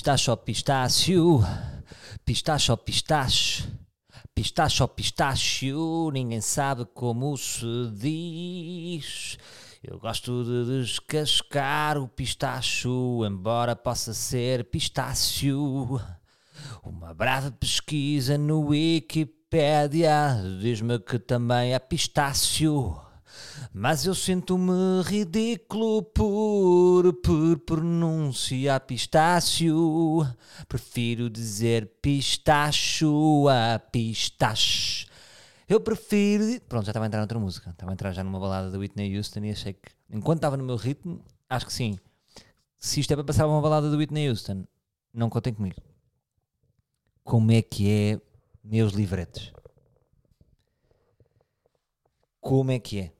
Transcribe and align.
Pistache 0.00 0.30
ou 0.30 0.36
pistácio, 0.38 1.40
pistache, 2.24 3.68
pistache 4.34 4.82
ou 4.82 4.88
pistácio, 4.88 6.10
ninguém 6.10 6.40
sabe 6.40 6.86
como 6.94 7.36
se 7.36 7.66
diz. 7.92 9.36
Eu 9.84 9.98
gosto 9.98 10.42
de 10.42 10.80
descascar 10.80 11.98
o 11.98 12.08
pistacho, 12.08 13.26
embora 13.26 13.76
possa 13.76 14.14
ser 14.14 14.64
pistácio. 14.70 16.00
Uma 16.82 17.12
brava 17.12 17.50
pesquisa 17.50 18.38
no 18.38 18.68
Wikipédia 18.68 20.34
diz-me 20.62 20.98
que 20.98 21.18
também 21.18 21.74
é 21.74 21.78
pistácio. 21.78 22.98
Mas 23.72 24.04
eu 24.04 24.14
sinto-me 24.14 25.02
ridículo 25.04 26.02
por, 26.02 27.12
por 27.22 27.58
pronunciar 27.60 28.80
pistácio. 28.80 30.26
Prefiro 30.68 31.30
dizer 31.30 31.90
pistacho 32.00 33.46
a 33.48 33.78
pistache. 33.78 35.06
Eu 35.68 35.80
prefiro. 35.80 36.60
Pronto, 36.62 36.86
já 36.86 36.90
estava 36.90 37.04
a 37.04 37.08
entrar 37.08 37.20
noutra 37.20 37.38
música. 37.38 37.70
Estava 37.70 37.92
a 37.92 37.94
entrar 37.94 38.12
já 38.12 38.24
numa 38.24 38.40
balada 38.40 38.70
da 38.70 38.78
Whitney 38.78 39.16
Houston 39.16 39.44
e 39.44 39.50
achei 39.50 39.72
que, 39.72 39.92
enquanto 40.10 40.38
estava 40.38 40.56
no 40.56 40.64
meu 40.64 40.76
ritmo, 40.76 41.22
acho 41.48 41.66
que 41.66 41.72
sim. 41.72 41.98
Se 42.76 42.98
isto 42.98 43.12
é 43.12 43.16
para 43.16 43.24
passar 43.24 43.46
uma 43.46 43.60
balada 43.60 43.90
da 43.90 43.96
Whitney 43.96 44.28
Houston, 44.28 44.64
não 45.12 45.30
contem 45.30 45.54
comigo. 45.54 45.80
Como 47.22 47.52
é 47.52 47.62
que 47.62 47.88
é, 47.88 48.20
meus 48.64 48.92
livretes? 48.92 49.52
Como 52.40 52.70
é 52.70 52.78
que 52.78 52.98
é? 52.98 53.19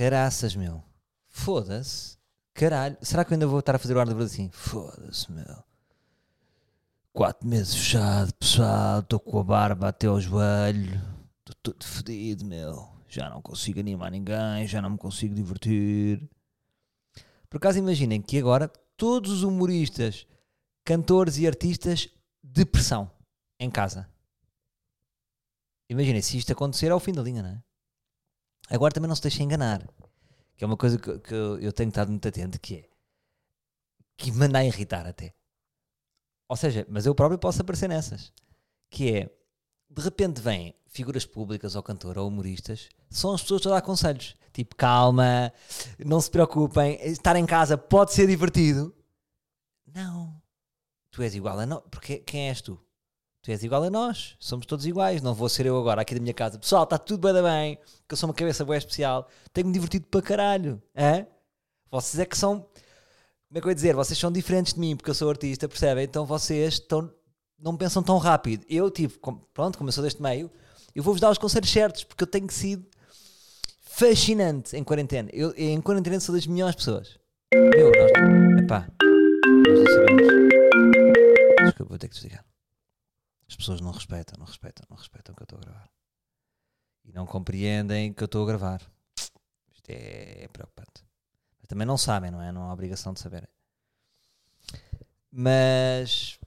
Caraças, 0.00 0.56
meu. 0.56 0.82
Foda-se. 1.28 2.16
Caralho. 2.54 2.96
Será 3.02 3.22
que 3.22 3.32
eu 3.32 3.34
ainda 3.34 3.46
vou 3.46 3.58
estar 3.58 3.74
a 3.74 3.78
fazer 3.78 3.94
o 3.94 4.00
ar 4.00 4.06
de 4.06 4.14
verdade 4.14 4.32
assim? 4.32 4.48
Foda-se, 4.50 5.30
meu. 5.30 5.62
Quatro 7.12 7.46
meses 7.46 7.74
fechado, 7.74 8.32
pessoal. 8.32 9.00
Estou 9.00 9.20
com 9.20 9.38
a 9.38 9.44
barba 9.44 9.88
até 9.88 10.06
ao 10.06 10.18
joelho. 10.18 10.98
Estou 11.40 11.54
todo 11.62 11.84
fedido, 11.84 12.46
meu. 12.46 12.88
Já 13.10 13.28
não 13.28 13.42
consigo 13.42 13.78
animar 13.78 14.10
ninguém. 14.10 14.66
Já 14.66 14.80
não 14.80 14.88
me 14.88 14.96
consigo 14.96 15.34
divertir. 15.34 16.26
Por 17.50 17.58
acaso 17.58 17.78
imaginem 17.78 18.22
que 18.22 18.38
agora 18.38 18.72
todos 18.96 19.30
os 19.30 19.42
humoristas, 19.42 20.26
cantores 20.82 21.36
e 21.36 21.46
artistas 21.46 22.08
depressão 22.42 23.10
em 23.58 23.70
casa. 23.70 24.08
Imaginem 25.90 26.22
se 26.22 26.38
isto 26.38 26.52
acontecer 26.54 26.90
ao 26.90 27.00
fim 27.00 27.12
da 27.12 27.20
linha, 27.20 27.42
não 27.42 27.50
é? 27.50 27.62
Agora 28.70 28.94
também 28.94 29.08
não 29.08 29.16
se 29.16 29.22
deixem 29.22 29.44
enganar, 29.44 29.86
que 30.56 30.64
é 30.64 30.66
uma 30.66 30.76
coisa 30.76 30.98
que, 30.98 31.18
que 31.18 31.34
eu 31.34 31.72
tenho 31.72 31.88
estado 31.88 32.10
muito 32.10 32.26
atento, 32.26 32.58
que 32.60 32.76
é 32.76 32.90
que 34.16 34.30
me 34.30 34.38
manda 34.38 34.58
a 34.58 34.64
irritar 34.64 35.06
até. 35.06 35.34
Ou 36.48 36.56
seja, 36.56 36.86
mas 36.88 37.06
eu 37.06 37.14
próprio 37.14 37.38
posso 37.38 37.62
aparecer 37.62 37.88
nessas, 37.88 38.32
que 38.90 39.12
é 39.12 39.30
de 39.88 40.02
repente 40.02 40.40
vêm 40.40 40.74
figuras 40.86 41.24
públicas 41.24 41.74
ou 41.74 41.82
cantor 41.82 42.18
ou 42.18 42.28
humoristas, 42.28 42.88
são 43.08 43.32
as 43.32 43.42
pessoas 43.42 43.66
a 43.66 43.70
dar 43.70 43.82
conselhos, 43.82 44.36
tipo 44.52 44.76
calma, 44.76 45.52
não 45.98 46.20
se 46.20 46.30
preocupem, 46.30 47.00
estar 47.06 47.36
em 47.36 47.46
casa 47.46 47.78
pode 47.78 48.12
ser 48.12 48.26
divertido. 48.26 48.94
Não, 49.86 50.40
tu 51.10 51.22
és 51.22 51.34
igual 51.34 51.58
a 51.58 51.66
nós, 51.66 51.82
porque 51.90 52.18
quem 52.18 52.48
és 52.48 52.60
tu? 52.60 52.80
Tu 53.42 53.50
és 53.50 53.62
igual 53.64 53.82
a 53.82 53.90
nós, 53.90 54.36
somos 54.38 54.66
todos 54.66 54.84
iguais. 54.84 55.22
Não 55.22 55.32
vou 55.32 55.48
ser 55.48 55.64
eu 55.64 55.78
agora 55.78 56.02
aqui 56.02 56.14
da 56.14 56.20
minha 56.20 56.34
casa. 56.34 56.58
Pessoal, 56.58 56.84
está 56.84 56.98
tudo 56.98 57.32
bem, 57.32 57.42
bem, 57.42 57.78
que 58.06 58.12
eu 58.12 58.16
sou 58.16 58.28
uma 58.28 58.34
cabeça 58.34 58.64
boa 58.64 58.76
especial. 58.76 59.26
Tenho-me 59.52 59.72
divertido 59.72 60.06
para 60.10 60.20
caralho. 60.20 60.82
É? 60.94 61.24
Vocês 61.90 62.20
é 62.20 62.26
que 62.26 62.36
são. 62.36 62.60
Como 62.60 63.58
é 63.58 63.60
que 63.60 63.66
eu 63.66 63.70
ia 63.70 63.74
dizer? 63.74 63.94
Vocês 63.94 64.18
são 64.18 64.30
diferentes 64.30 64.74
de 64.74 64.80
mim 64.80 64.94
porque 64.94 65.10
eu 65.10 65.14
sou 65.14 65.30
artista, 65.30 65.66
percebem? 65.68 66.04
Então 66.04 66.26
vocês 66.26 66.74
estão, 66.74 67.10
não 67.58 67.76
pensam 67.76 68.02
tão 68.02 68.18
rápido. 68.18 68.64
Eu 68.68 68.90
tive, 68.90 69.18
pronto, 69.54 69.78
como 69.78 69.88
eu 69.88 69.92
sou 69.92 70.04
deste 70.04 70.22
meio, 70.22 70.50
eu 70.94 71.02
vou-vos 71.02 71.20
dar 71.20 71.30
os 71.30 71.38
conselhos 71.38 71.70
certos 71.70 72.04
porque 72.04 72.22
eu 72.22 72.28
tenho 72.28 72.50
sido 72.50 72.86
fascinante 73.80 74.76
em 74.76 74.84
quarentena. 74.84 75.30
Eu, 75.32 75.52
em 75.56 75.80
quarentena 75.80 76.20
sou 76.20 76.34
das 76.34 76.46
melhores 76.46 76.76
pessoas. 76.76 77.18
Meu, 77.54 77.90
nós. 77.90 78.62
Epá. 78.62 78.86
Nós 79.66 79.78
não 79.78 79.86
sabemos. 79.86 80.28
Desculpa, 81.64 81.88
vou 81.88 81.98
ter 81.98 82.08
que 82.08 82.14
desligar. 82.14 82.49
As 83.50 83.56
pessoas 83.56 83.80
não 83.80 83.90
respeitam, 83.90 84.38
não 84.38 84.46
respeitam, 84.46 84.86
não 84.88 84.96
respeitam 84.96 85.32
o 85.32 85.36
que 85.36 85.42
eu 85.42 85.44
estou 85.44 85.58
a 85.58 85.62
gravar. 85.62 85.90
E 87.04 87.12
não 87.12 87.26
compreendem 87.26 88.12
que 88.12 88.22
eu 88.22 88.26
estou 88.26 88.44
a 88.44 88.46
gravar. 88.46 88.80
Isto 89.72 89.90
é, 89.90 90.44
é 90.44 90.48
preocupante. 90.48 91.04
Mas 91.58 91.66
também 91.66 91.84
não 91.84 91.98
sabem, 91.98 92.30
não 92.30 92.40
é? 92.40 92.52
Não 92.52 92.62
há 92.62 92.72
obrigação 92.72 93.12
de 93.12 93.18
saberem. 93.18 93.48
Mas. 95.32 96.38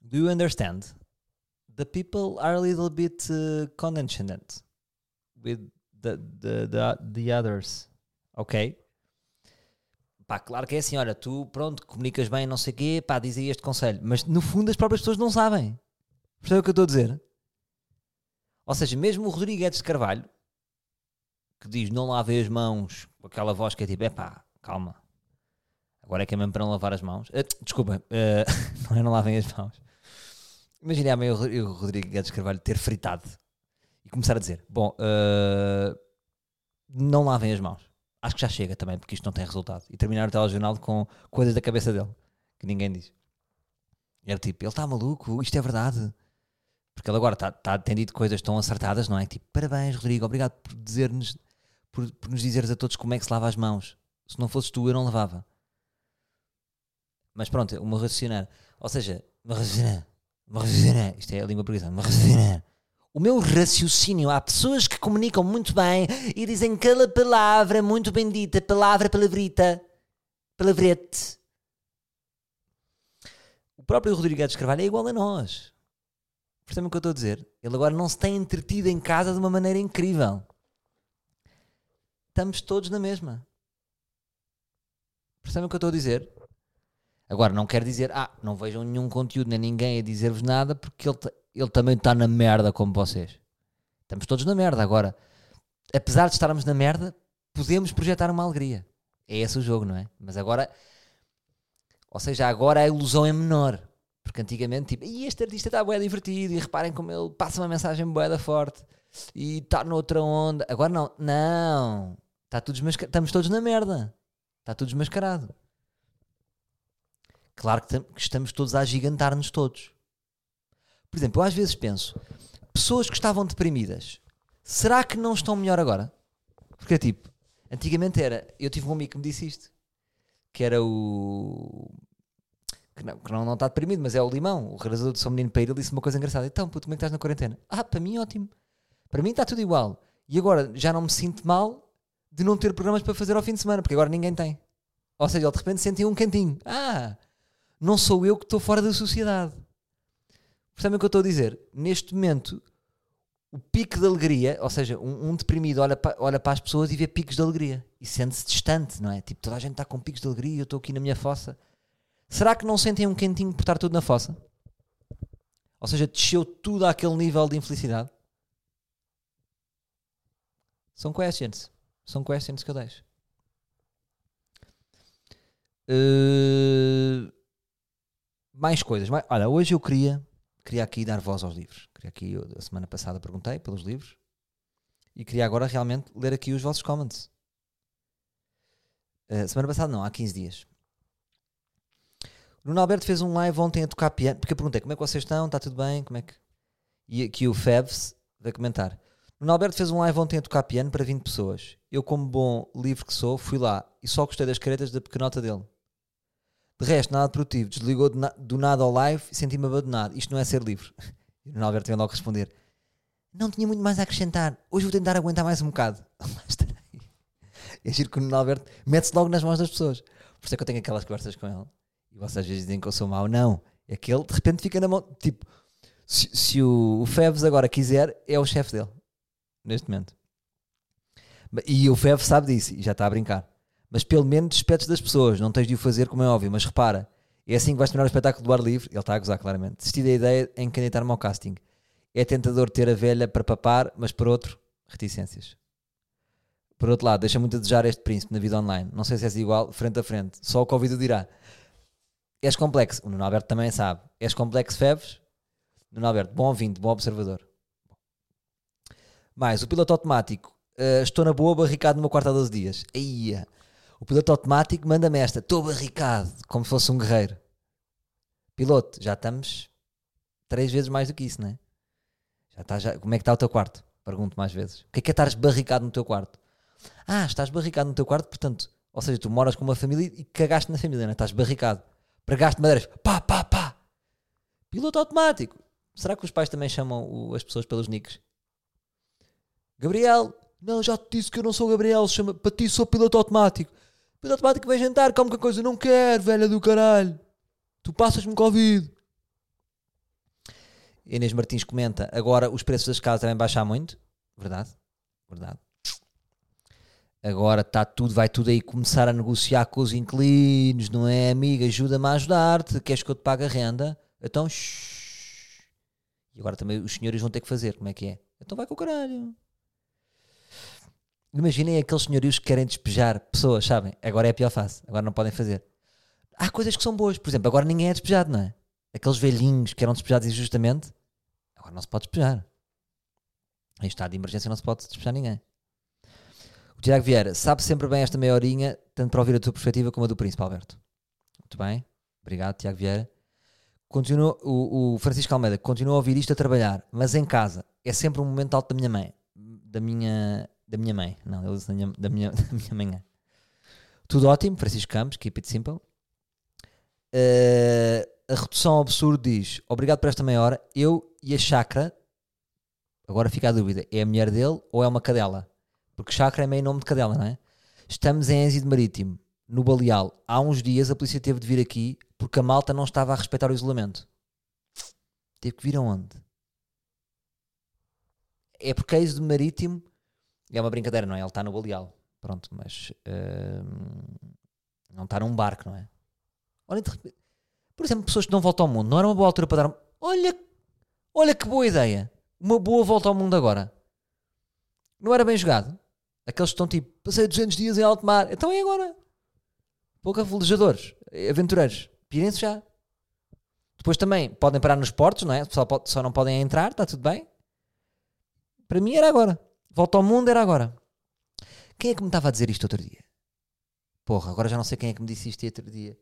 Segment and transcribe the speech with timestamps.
[0.00, 0.94] Do you understand?
[1.76, 3.66] The people are a little bit uh,
[5.44, 5.70] with
[6.00, 7.90] the, the, the, the others.
[8.32, 8.81] Ok?
[10.32, 13.18] Pá, claro que é assim, olha, tu, pronto, comunicas bem, não sei o quê, pá,
[13.18, 14.00] diz aí este conselho.
[14.02, 15.78] Mas no fundo as próprias pessoas não sabem.
[16.40, 17.22] Percebe o que eu estou a dizer?
[18.64, 20.24] Ou seja, mesmo o Rodrigues de Carvalho,
[21.60, 24.96] que diz não lavem as mãos, com aquela voz que é tipo, é pá, calma.
[26.02, 27.28] Agora é que é mesmo para não lavar as mãos.
[27.28, 29.82] Uh, desculpa, uh, não é não lavem as mãos.
[30.80, 33.28] Imaginem bem o, o Rodrigues de Carvalho ter fritado
[34.02, 35.94] e começar a dizer: Bom, uh,
[36.88, 37.91] não lavem as mãos.
[38.22, 39.84] Acho que já chega também, porque isto não tem resultado.
[39.90, 42.08] E terminar o telejornal com coisas da cabeça dele,
[42.58, 43.12] que ninguém diz.
[44.24, 46.14] Era tipo, ele está maluco, isto é verdade.
[46.94, 49.26] Porque ele agora está tá, tem dito coisas tão acertadas, não é?
[49.26, 51.36] Tipo, parabéns, Rodrigo, obrigado por dizer-nos,
[51.90, 53.98] por, por, nos dizeres a todos como é que se lava as mãos.
[54.28, 55.44] Se não fosses tu, eu não lavava.
[57.34, 58.48] Mas pronto, o meu raciocinar.
[58.78, 60.06] Ou seja, meu raciocinar.
[60.46, 61.14] Meu raciocinar.
[61.18, 61.90] Isto é a língua portuguesa.
[61.90, 62.62] Meu raciocinar.
[63.14, 64.30] O meu raciocínio.
[64.30, 69.84] Há pessoas que comunicam muito bem e dizem aquela palavra muito bendita, palavra, palavrita,
[70.56, 71.38] palavrete.
[73.76, 75.72] O próprio Rodrigo de Carvalho é igual a nós.
[76.64, 77.46] Percebem o que eu estou a dizer?
[77.62, 80.42] Ele agora não se tem entretido em casa de uma maneira incrível.
[82.28, 83.46] Estamos todos na mesma.
[85.42, 86.32] Percebem o que eu estou a dizer?
[87.28, 91.08] Agora, não quer dizer, ah, não vejam nenhum conteúdo nem ninguém a dizer-vos nada porque
[91.08, 91.18] ele,
[91.60, 93.38] ele também está na merda como vocês.
[94.02, 94.82] Estamos todos na merda.
[94.82, 95.14] Agora,
[95.94, 97.14] apesar de estarmos na merda,
[97.52, 98.86] podemos projetar uma alegria.
[99.28, 100.06] É esse o jogo, não é?
[100.18, 100.70] Mas agora,
[102.10, 103.80] ou seja, agora a ilusão é menor.
[104.22, 107.68] Porque antigamente, tipo, e este artista está bué divertido, e reparem como ele passa uma
[107.68, 108.84] mensagem bué da forte,
[109.34, 110.64] e está noutra onda.
[110.68, 114.14] Agora não, não, está tudo estamos todos na merda,
[114.60, 115.54] está tudo desmascarado.
[117.56, 119.92] Claro que, que estamos todos a agigantar-nos todos.
[121.12, 122.18] Por exemplo, eu às vezes penso,
[122.72, 124.18] pessoas que estavam deprimidas,
[124.64, 126.10] será que não estão melhor agora?
[126.78, 127.30] Porque tipo,
[127.70, 129.70] antigamente era, eu tive um amigo que me disse isto,
[130.54, 131.90] que era o
[132.96, 135.30] que não, que não, não está deprimido, mas é o Limão, o realizador de São
[135.30, 136.46] Menino para ele, disse uma coisa engraçada.
[136.46, 137.58] Então, puto, como é que estás na quarentena?
[137.68, 138.48] Ah, para mim ótimo.
[139.10, 140.02] Para mim está tudo igual.
[140.26, 141.92] E agora já não me sinto mal
[142.30, 144.58] de não ter programas para fazer ao fim de semana, porque agora ninguém tem.
[145.18, 146.58] Ou seja, ele de repente sentiu um cantinho.
[146.64, 147.16] Ah,
[147.78, 149.52] não sou eu que estou fora da sociedade.
[150.74, 151.58] Percebem o que eu estou a dizer?
[151.72, 152.62] Neste momento,
[153.50, 156.96] o pico de alegria, ou seja, um, um deprimido olha olha para as pessoas e
[156.96, 159.20] vê picos de alegria e sente-se distante, não é?
[159.20, 161.58] Tipo, toda a gente está com picos de alegria eu estou aqui na minha fossa.
[162.28, 164.34] Será que não sentem um quentinho por estar tudo na fossa?
[165.78, 168.08] Ou seja, desceu tudo àquele nível de infelicidade?
[170.94, 171.70] São questions.
[172.06, 173.04] São questions que eu deixo.
[175.88, 177.30] Uh,
[178.54, 179.08] mais coisas.
[179.28, 180.24] Olha, hoje eu queria,
[180.64, 181.88] queria aqui dar voz aos livros.
[181.94, 184.16] Queria aqui, a semana passada perguntei pelos livros
[185.14, 187.30] e queria agora realmente ler aqui os vossos comments.
[189.30, 190.66] Uh, semana passada não, há 15 dias.
[192.64, 194.96] O Nuno Alberto fez um live ontem a tocar piano, porque eu perguntei como é
[194.96, 196.34] que vocês estão, está tudo bem, como é que...
[197.08, 198.98] E aqui o Febs vai comentar.
[199.40, 201.76] O Nuno Alberto fez um live ontem a tocar piano para 20 pessoas.
[201.90, 205.42] Eu, como bom livre que sou, fui lá e só gostei das caretas da pequenota
[205.42, 205.64] dele.
[206.82, 207.70] De resto, nada produtivo.
[207.70, 210.18] Desligou do, na do nada ao live e senti-me abandonado.
[210.18, 210.90] Isto não é ser livre.
[211.44, 212.48] E o Nuno Alberto veio logo responder.
[213.34, 214.56] Não tinha muito mais a acrescentar.
[214.70, 215.98] Hoje vou tentar aguentar mais um bocado.
[217.84, 220.02] é giro que o Nuno Alberto mete-se logo nas mãos das pessoas.
[220.02, 221.66] Por isso é que eu tenho aquelas conversas com ele
[222.12, 223.60] e vocês às vezes dizem que eu sou mau, não.
[223.88, 225.04] É que ele de repente fica na mão.
[225.20, 225.44] Tipo,
[226.06, 228.88] se, se o, o Febs agora quiser, é o chefe dele,
[229.64, 230.14] neste momento.
[231.66, 233.51] E o Febs sabe disso e já está a brincar.
[233.92, 236.64] Mas pelo menos despedes das pessoas, não tens de o fazer como é óbvio, mas
[236.64, 237.06] repara,
[237.46, 238.88] é assim que vais terminar o espetáculo do ar livre.
[238.90, 239.76] Ele está a gozar claramente.
[239.76, 241.54] Desisti da ideia em candidatar-me ao casting.
[242.14, 244.58] É tentador ter a velha para papar, mas por outro,
[244.88, 245.58] reticências.
[246.78, 248.88] Por outro lado, deixa muito a desejar este príncipe na vida online.
[248.94, 250.38] Não sei se é igual, frente a frente.
[250.40, 251.28] Só o Covid o dirá.
[252.40, 253.02] És complexo.
[253.04, 254.00] O Nuno Alberto também sabe.
[254.18, 255.20] És complexo, Febres?
[255.92, 257.46] Nuno Alberto, bom ouvinte, bom observador.
[259.36, 260.56] Mais, o piloto automático.
[260.78, 262.84] Uh, estou na boa, barricado no meu quarto há 12 dias.
[262.94, 263.36] Aí,
[264.02, 265.38] o piloto automático manda-me esta.
[265.38, 267.36] Estou barricado, como se fosse um guerreiro.
[268.56, 269.70] Piloto, já estamos
[270.48, 271.58] três vezes mais do que isso, não é?
[272.56, 273.84] Já está, já, como é que está o teu quarto?
[274.04, 274.80] Pergunto mais vezes.
[274.80, 276.36] O que é que é estar barricado no teu quarto?
[277.06, 280.24] Ah, estás barricado no teu quarto, portanto, ou seja, tu moras com uma família e
[280.24, 281.12] cagaste na família, não é?
[281.12, 281.80] Estás barricado
[282.26, 283.76] pregaste madeiras, pá, pá, pá.
[284.68, 285.62] Piloto automático.
[285.94, 288.18] Será que os pais também chamam o, as pessoas pelos nicks?
[289.78, 293.16] Gabriel, não, já te disse que eu não sou Gabriel, chama, para ti sou piloto
[293.16, 293.72] automático.
[294.22, 297.20] Piloto automático vem jantar, come que coisa, não quero, velha do caralho.
[297.82, 298.90] Tu passas-me Covid.
[301.04, 303.98] Inês Martins comenta, agora os preços das casas devem baixar muito.
[304.38, 304.70] Verdade,
[305.28, 305.58] verdade
[307.22, 311.64] agora está tudo, vai tudo aí começar a negociar com os inquilinos, não é, amiga?
[311.64, 313.98] Ajuda-me a ajudar-te, queres que eu te pague a renda?
[314.20, 315.62] Então, shh.
[316.34, 318.18] E agora também os senhores vão ter que fazer, como é que é?
[318.40, 319.34] Então vai com o caralho.
[321.34, 323.94] Imaginem aqueles senhorios que querem despejar pessoas, sabem?
[324.02, 325.64] Agora é a pior fase, agora não podem fazer.
[326.36, 328.54] Há coisas que são boas, por exemplo, agora ninguém é despejado, não é?
[328.94, 330.92] Aqueles velhinhos que eram despejados injustamente,
[331.56, 332.44] agora não se pode despejar.
[333.80, 335.40] Em estado de emergência não se pode despejar ninguém.
[336.82, 340.04] Tiago Vieira, sabe sempre bem esta meia horinha, tanto para ouvir a tua perspectiva como
[340.04, 340.76] a do Príncipe Alberto.
[341.38, 341.84] Muito bem,
[342.22, 343.08] obrigado, Tiago Vieira.
[343.88, 347.92] Continua, o, o, Francisco Almeida continua a ouvir isto a trabalhar, mas em casa é
[347.92, 349.14] sempre um momento alto da minha mãe.
[349.36, 353.04] Da minha, da minha mãe, não, ele da minha, da minha, da minha manhã.
[354.08, 355.74] Tudo ótimo, Francisco Campos, keep it simple.
[357.14, 360.60] Uh, a redução absurdo diz: Obrigado por esta meia hora.
[360.74, 361.94] Eu e a Chakra,
[363.06, 365.46] agora fica a dúvida: é a mulher dele ou é uma cadela?
[365.94, 367.38] porque chácara é meio nome de cadela, não é?
[367.86, 370.24] Estamos em Êxito Marítimo, no Baleal.
[370.26, 373.16] Há uns dias a polícia teve de vir aqui porque a malta não estava a
[373.16, 374.08] respeitar o isolamento.
[375.38, 376.16] Teve que vir aonde?
[378.58, 379.82] É porque Êxito Marítimo
[380.58, 381.18] é uma brincadeira, não é?
[381.18, 381.96] Ele está no Baleal.
[382.20, 383.64] Pronto, mas uh,
[384.92, 385.88] não está num barco, não é?
[386.68, 386.82] Olha,
[387.76, 389.74] por exemplo, pessoas que não voltam ao mundo, não era uma boa altura para dar.
[390.00, 390.38] Olha,
[391.12, 392.10] olha que boa ideia!
[392.38, 393.72] Uma boa volta ao mundo agora.
[395.00, 395.78] Não era bem jogado?
[396.26, 398.94] Aqueles que estão tipo, passei 200 dias em alto mar, então é agora.
[400.00, 400.94] Pouca velejadores,
[401.28, 402.62] aventureiros, pirem-se já.
[403.76, 405.44] Depois também podem parar nos portos, não é?
[405.44, 407.26] Só, pode, só não podem entrar, está tudo bem.
[408.68, 409.38] Para mim era agora.
[409.74, 410.76] Volta ao mundo era agora.
[411.78, 413.00] Quem é que me estava a dizer isto outro dia?
[414.04, 415.98] Porra, agora já não sei quem é que me disse isto outro dia.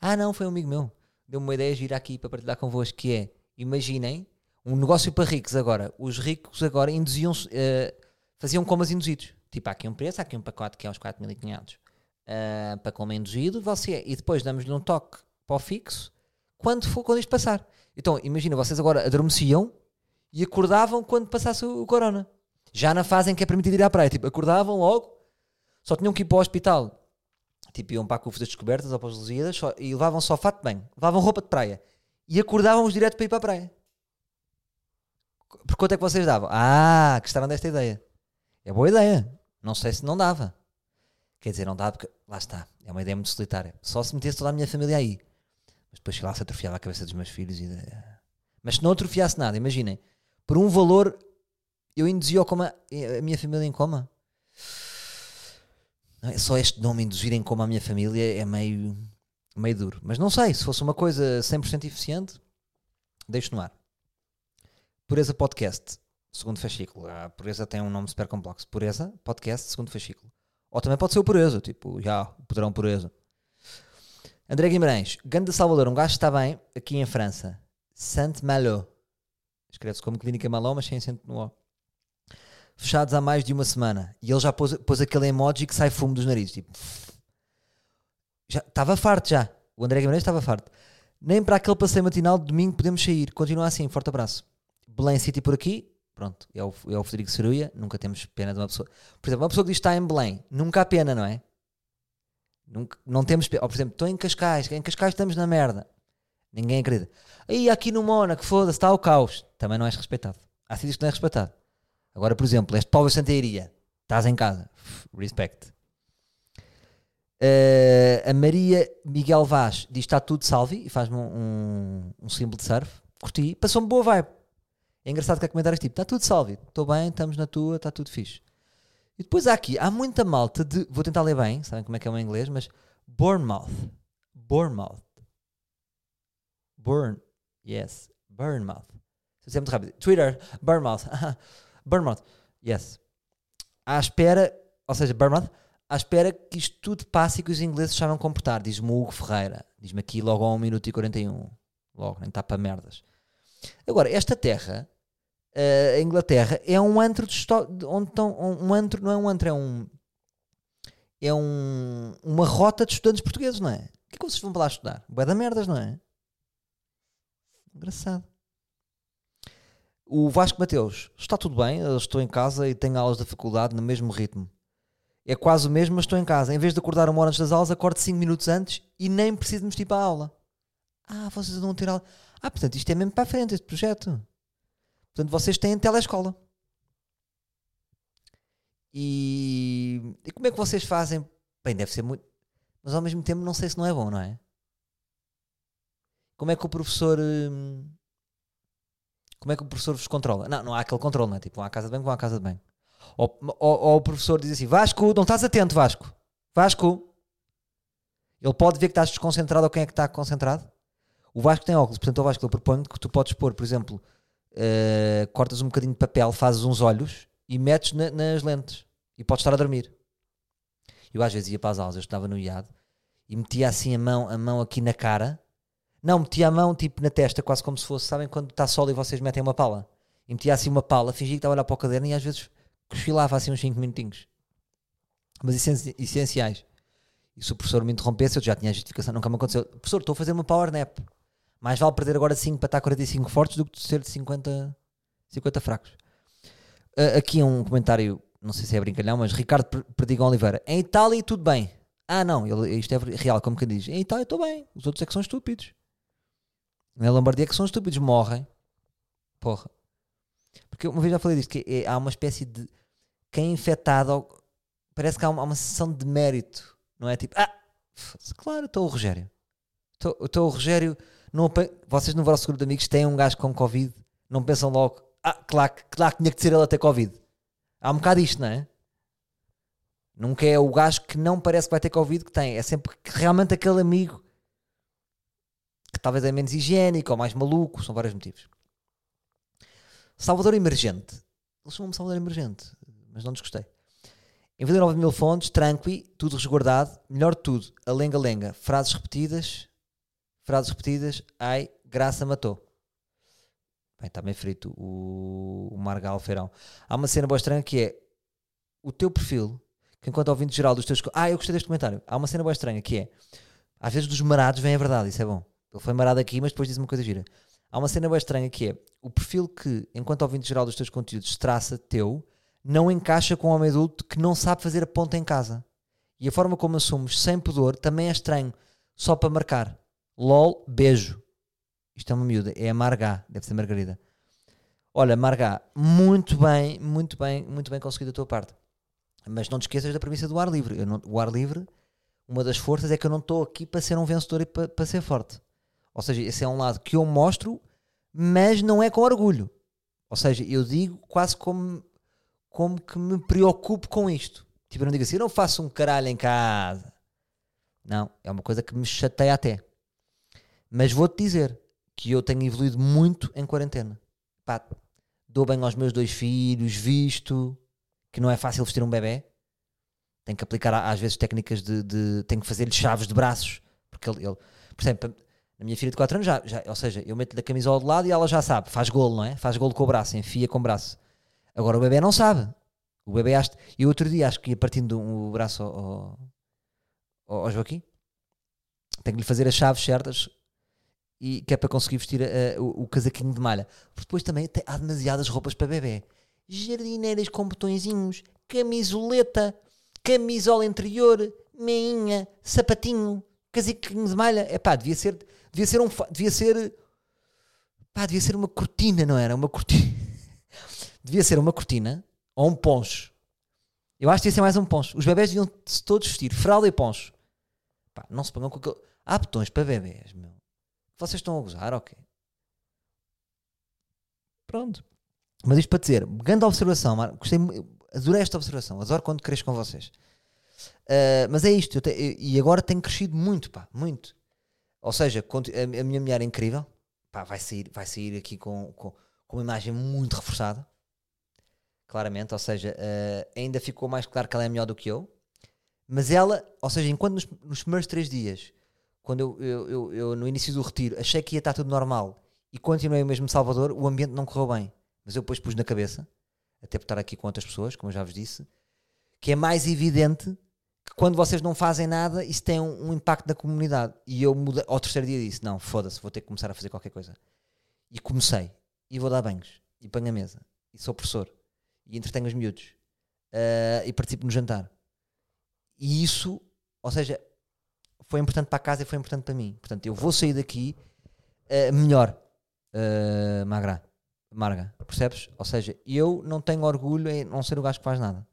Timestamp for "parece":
264.94-265.16, 281.38-281.68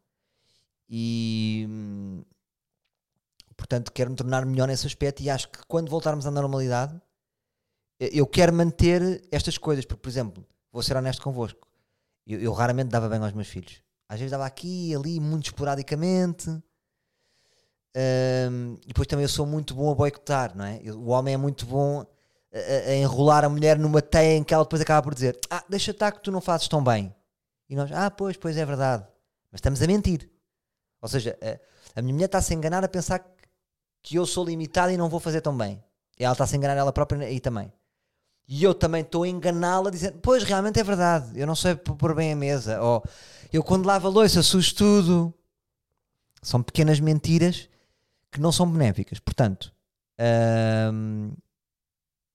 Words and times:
E 0.89 1.65
hum, 1.69 2.23
portanto 3.75 3.91
quero 3.91 4.09
me 4.09 4.15
tornar 4.15 4.45
melhor 4.45 4.67
nesse 4.67 4.87
aspecto 4.87 5.21
e 5.21 5.29
acho 5.29 5.49
que 5.49 5.59
quando 5.67 5.89
voltarmos 5.89 6.25
à 6.25 6.31
normalidade 6.31 6.99
eu 7.99 8.25
quero 8.27 8.53
manter 8.53 9.23
estas 9.31 9.57
coisas, 9.57 9.85
porque 9.85 10.01
por 10.01 10.09
exemplo, 10.09 10.45
vou 10.71 10.83
ser 10.83 10.97
honesto 10.97 11.21
convosco, 11.21 11.67
eu, 12.27 12.39
eu 12.39 12.53
raramente 12.53 12.89
dava 12.89 13.07
bem 13.07 13.19
aos 13.19 13.33
meus 13.33 13.47
filhos. 13.47 13.81
Às 14.07 14.19
vezes 14.19 14.31
dava 14.31 14.45
aqui 14.45 14.93
ali, 14.93 15.19
muito 15.19 15.45
esporadicamente. 15.45 16.49
Um, 17.97 18.77
e 18.83 18.87
depois 18.87 19.07
também 19.07 19.23
eu 19.23 19.29
sou 19.29 19.45
muito 19.45 19.73
bom 19.73 19.89
a 19.89 19.95
boicotar, 19.95 20.55
não 20.55 20.65
é? 20.65 20.81
O 20.91 21.07
homem 21.07 21.33
é 21.33 21.37
muito 21.37 21.65
bom 21.65 22.05
a, 22.53 22.89
a, 22.89 22.95
enrolar 22.95 23.45
a 23.45 23.49
mulher 23.49 23.79
numa 23.79 24.01
teia 24.01 24.37
em 24.37 24.43
que 24.43 24.53
ela 24.53 24.65
depois 24.65 24.81
acaba 24.81 25.01
por 25.01 25.13
dizer: 25.13 25.39
Ah, 25.49 25.63
deixa 25.69 25.91
estar 25.91 26.11
que 26.11 26.21
tu 26.21 26.31
não 26.31 26.41
fazes 26.41 26.67
tão 26.67 26.83
bem. 26.83 27.15
E 27.69 27.75
nós, 27.75 27.89
ah, 27.93 28.11
pois, 28.11 28.35
pois 28.35 28.57
é 28.57 28.65
verdade. 28.65 29.07
Mas 29.49 29.59
estamos 29.59 29.81
a 29.81 29.87
mentir. 29.87 30.29
Ou 31.01 31.07
seja, 31.07 31.37
a, 31.41 31.99
a 31.99 32.01
minha 32.01 32.13
mulher 32.13 32.25
está-se 32.25 32.53
a 32.53 32.55
enganar 32.55 32.83
a 32.83 32.89
pensar 32.89 33.19
que, 33.19 33.29
que 34.05 34.17
eu 34.17 34.25
sou 34.27 34.45
limitado 34.45 34.91
e 34.91 34.97
não 34.97 35.09
vou 35.09 35.19
fazer 35.19 35.41
tão 35.41 35.57
bem. 35.57 35.83
E 36.19 36.23
ela 36.23 36.33
está-se 36.33 36.53
a 36.53 36.57
enganar 36.57 36.75
ela 36.75 36.93
própria 36.93 37.25
aí 37.25 37.39
também. 37.39 37.73
E 38.47 38.63
eu 38.63 38.75
também 38.75 39.01
estou 39.01 39.23
a 39.23 39.27
enganá-la 39.27 39.89
dizendo: 39.89 40.19
Pois, 40.21 40.43
realmente 40.43 40.79
é 40.79 40.83
verdade, 40.83 41.31
eu 41.39 41.47
não 41.47 41.55
sei 41.55 41.75
pôr 41.75 42.13
bem 42.13 42.31
a 42.31 42.35
mesa. 42.35 42.79
Ou 42.79 43.03
eu, 43.51 43.63
quando 43.63 43.87
lavo 43.87 44.05
a 44.07 44.11
louça, 44.11 44.43
sujo 44.43 44.75
tudo. 44.75 45.33
São 46.39 46.61
pequenas 46.61 46.99
mentiras 46.99 47.67
que 48.31 48.39
não 48.39 48.51
são 48.51 48.69
benéficas. 48.69 49.17
Portanto, 49.17 49.73
hum, 50.93 51.31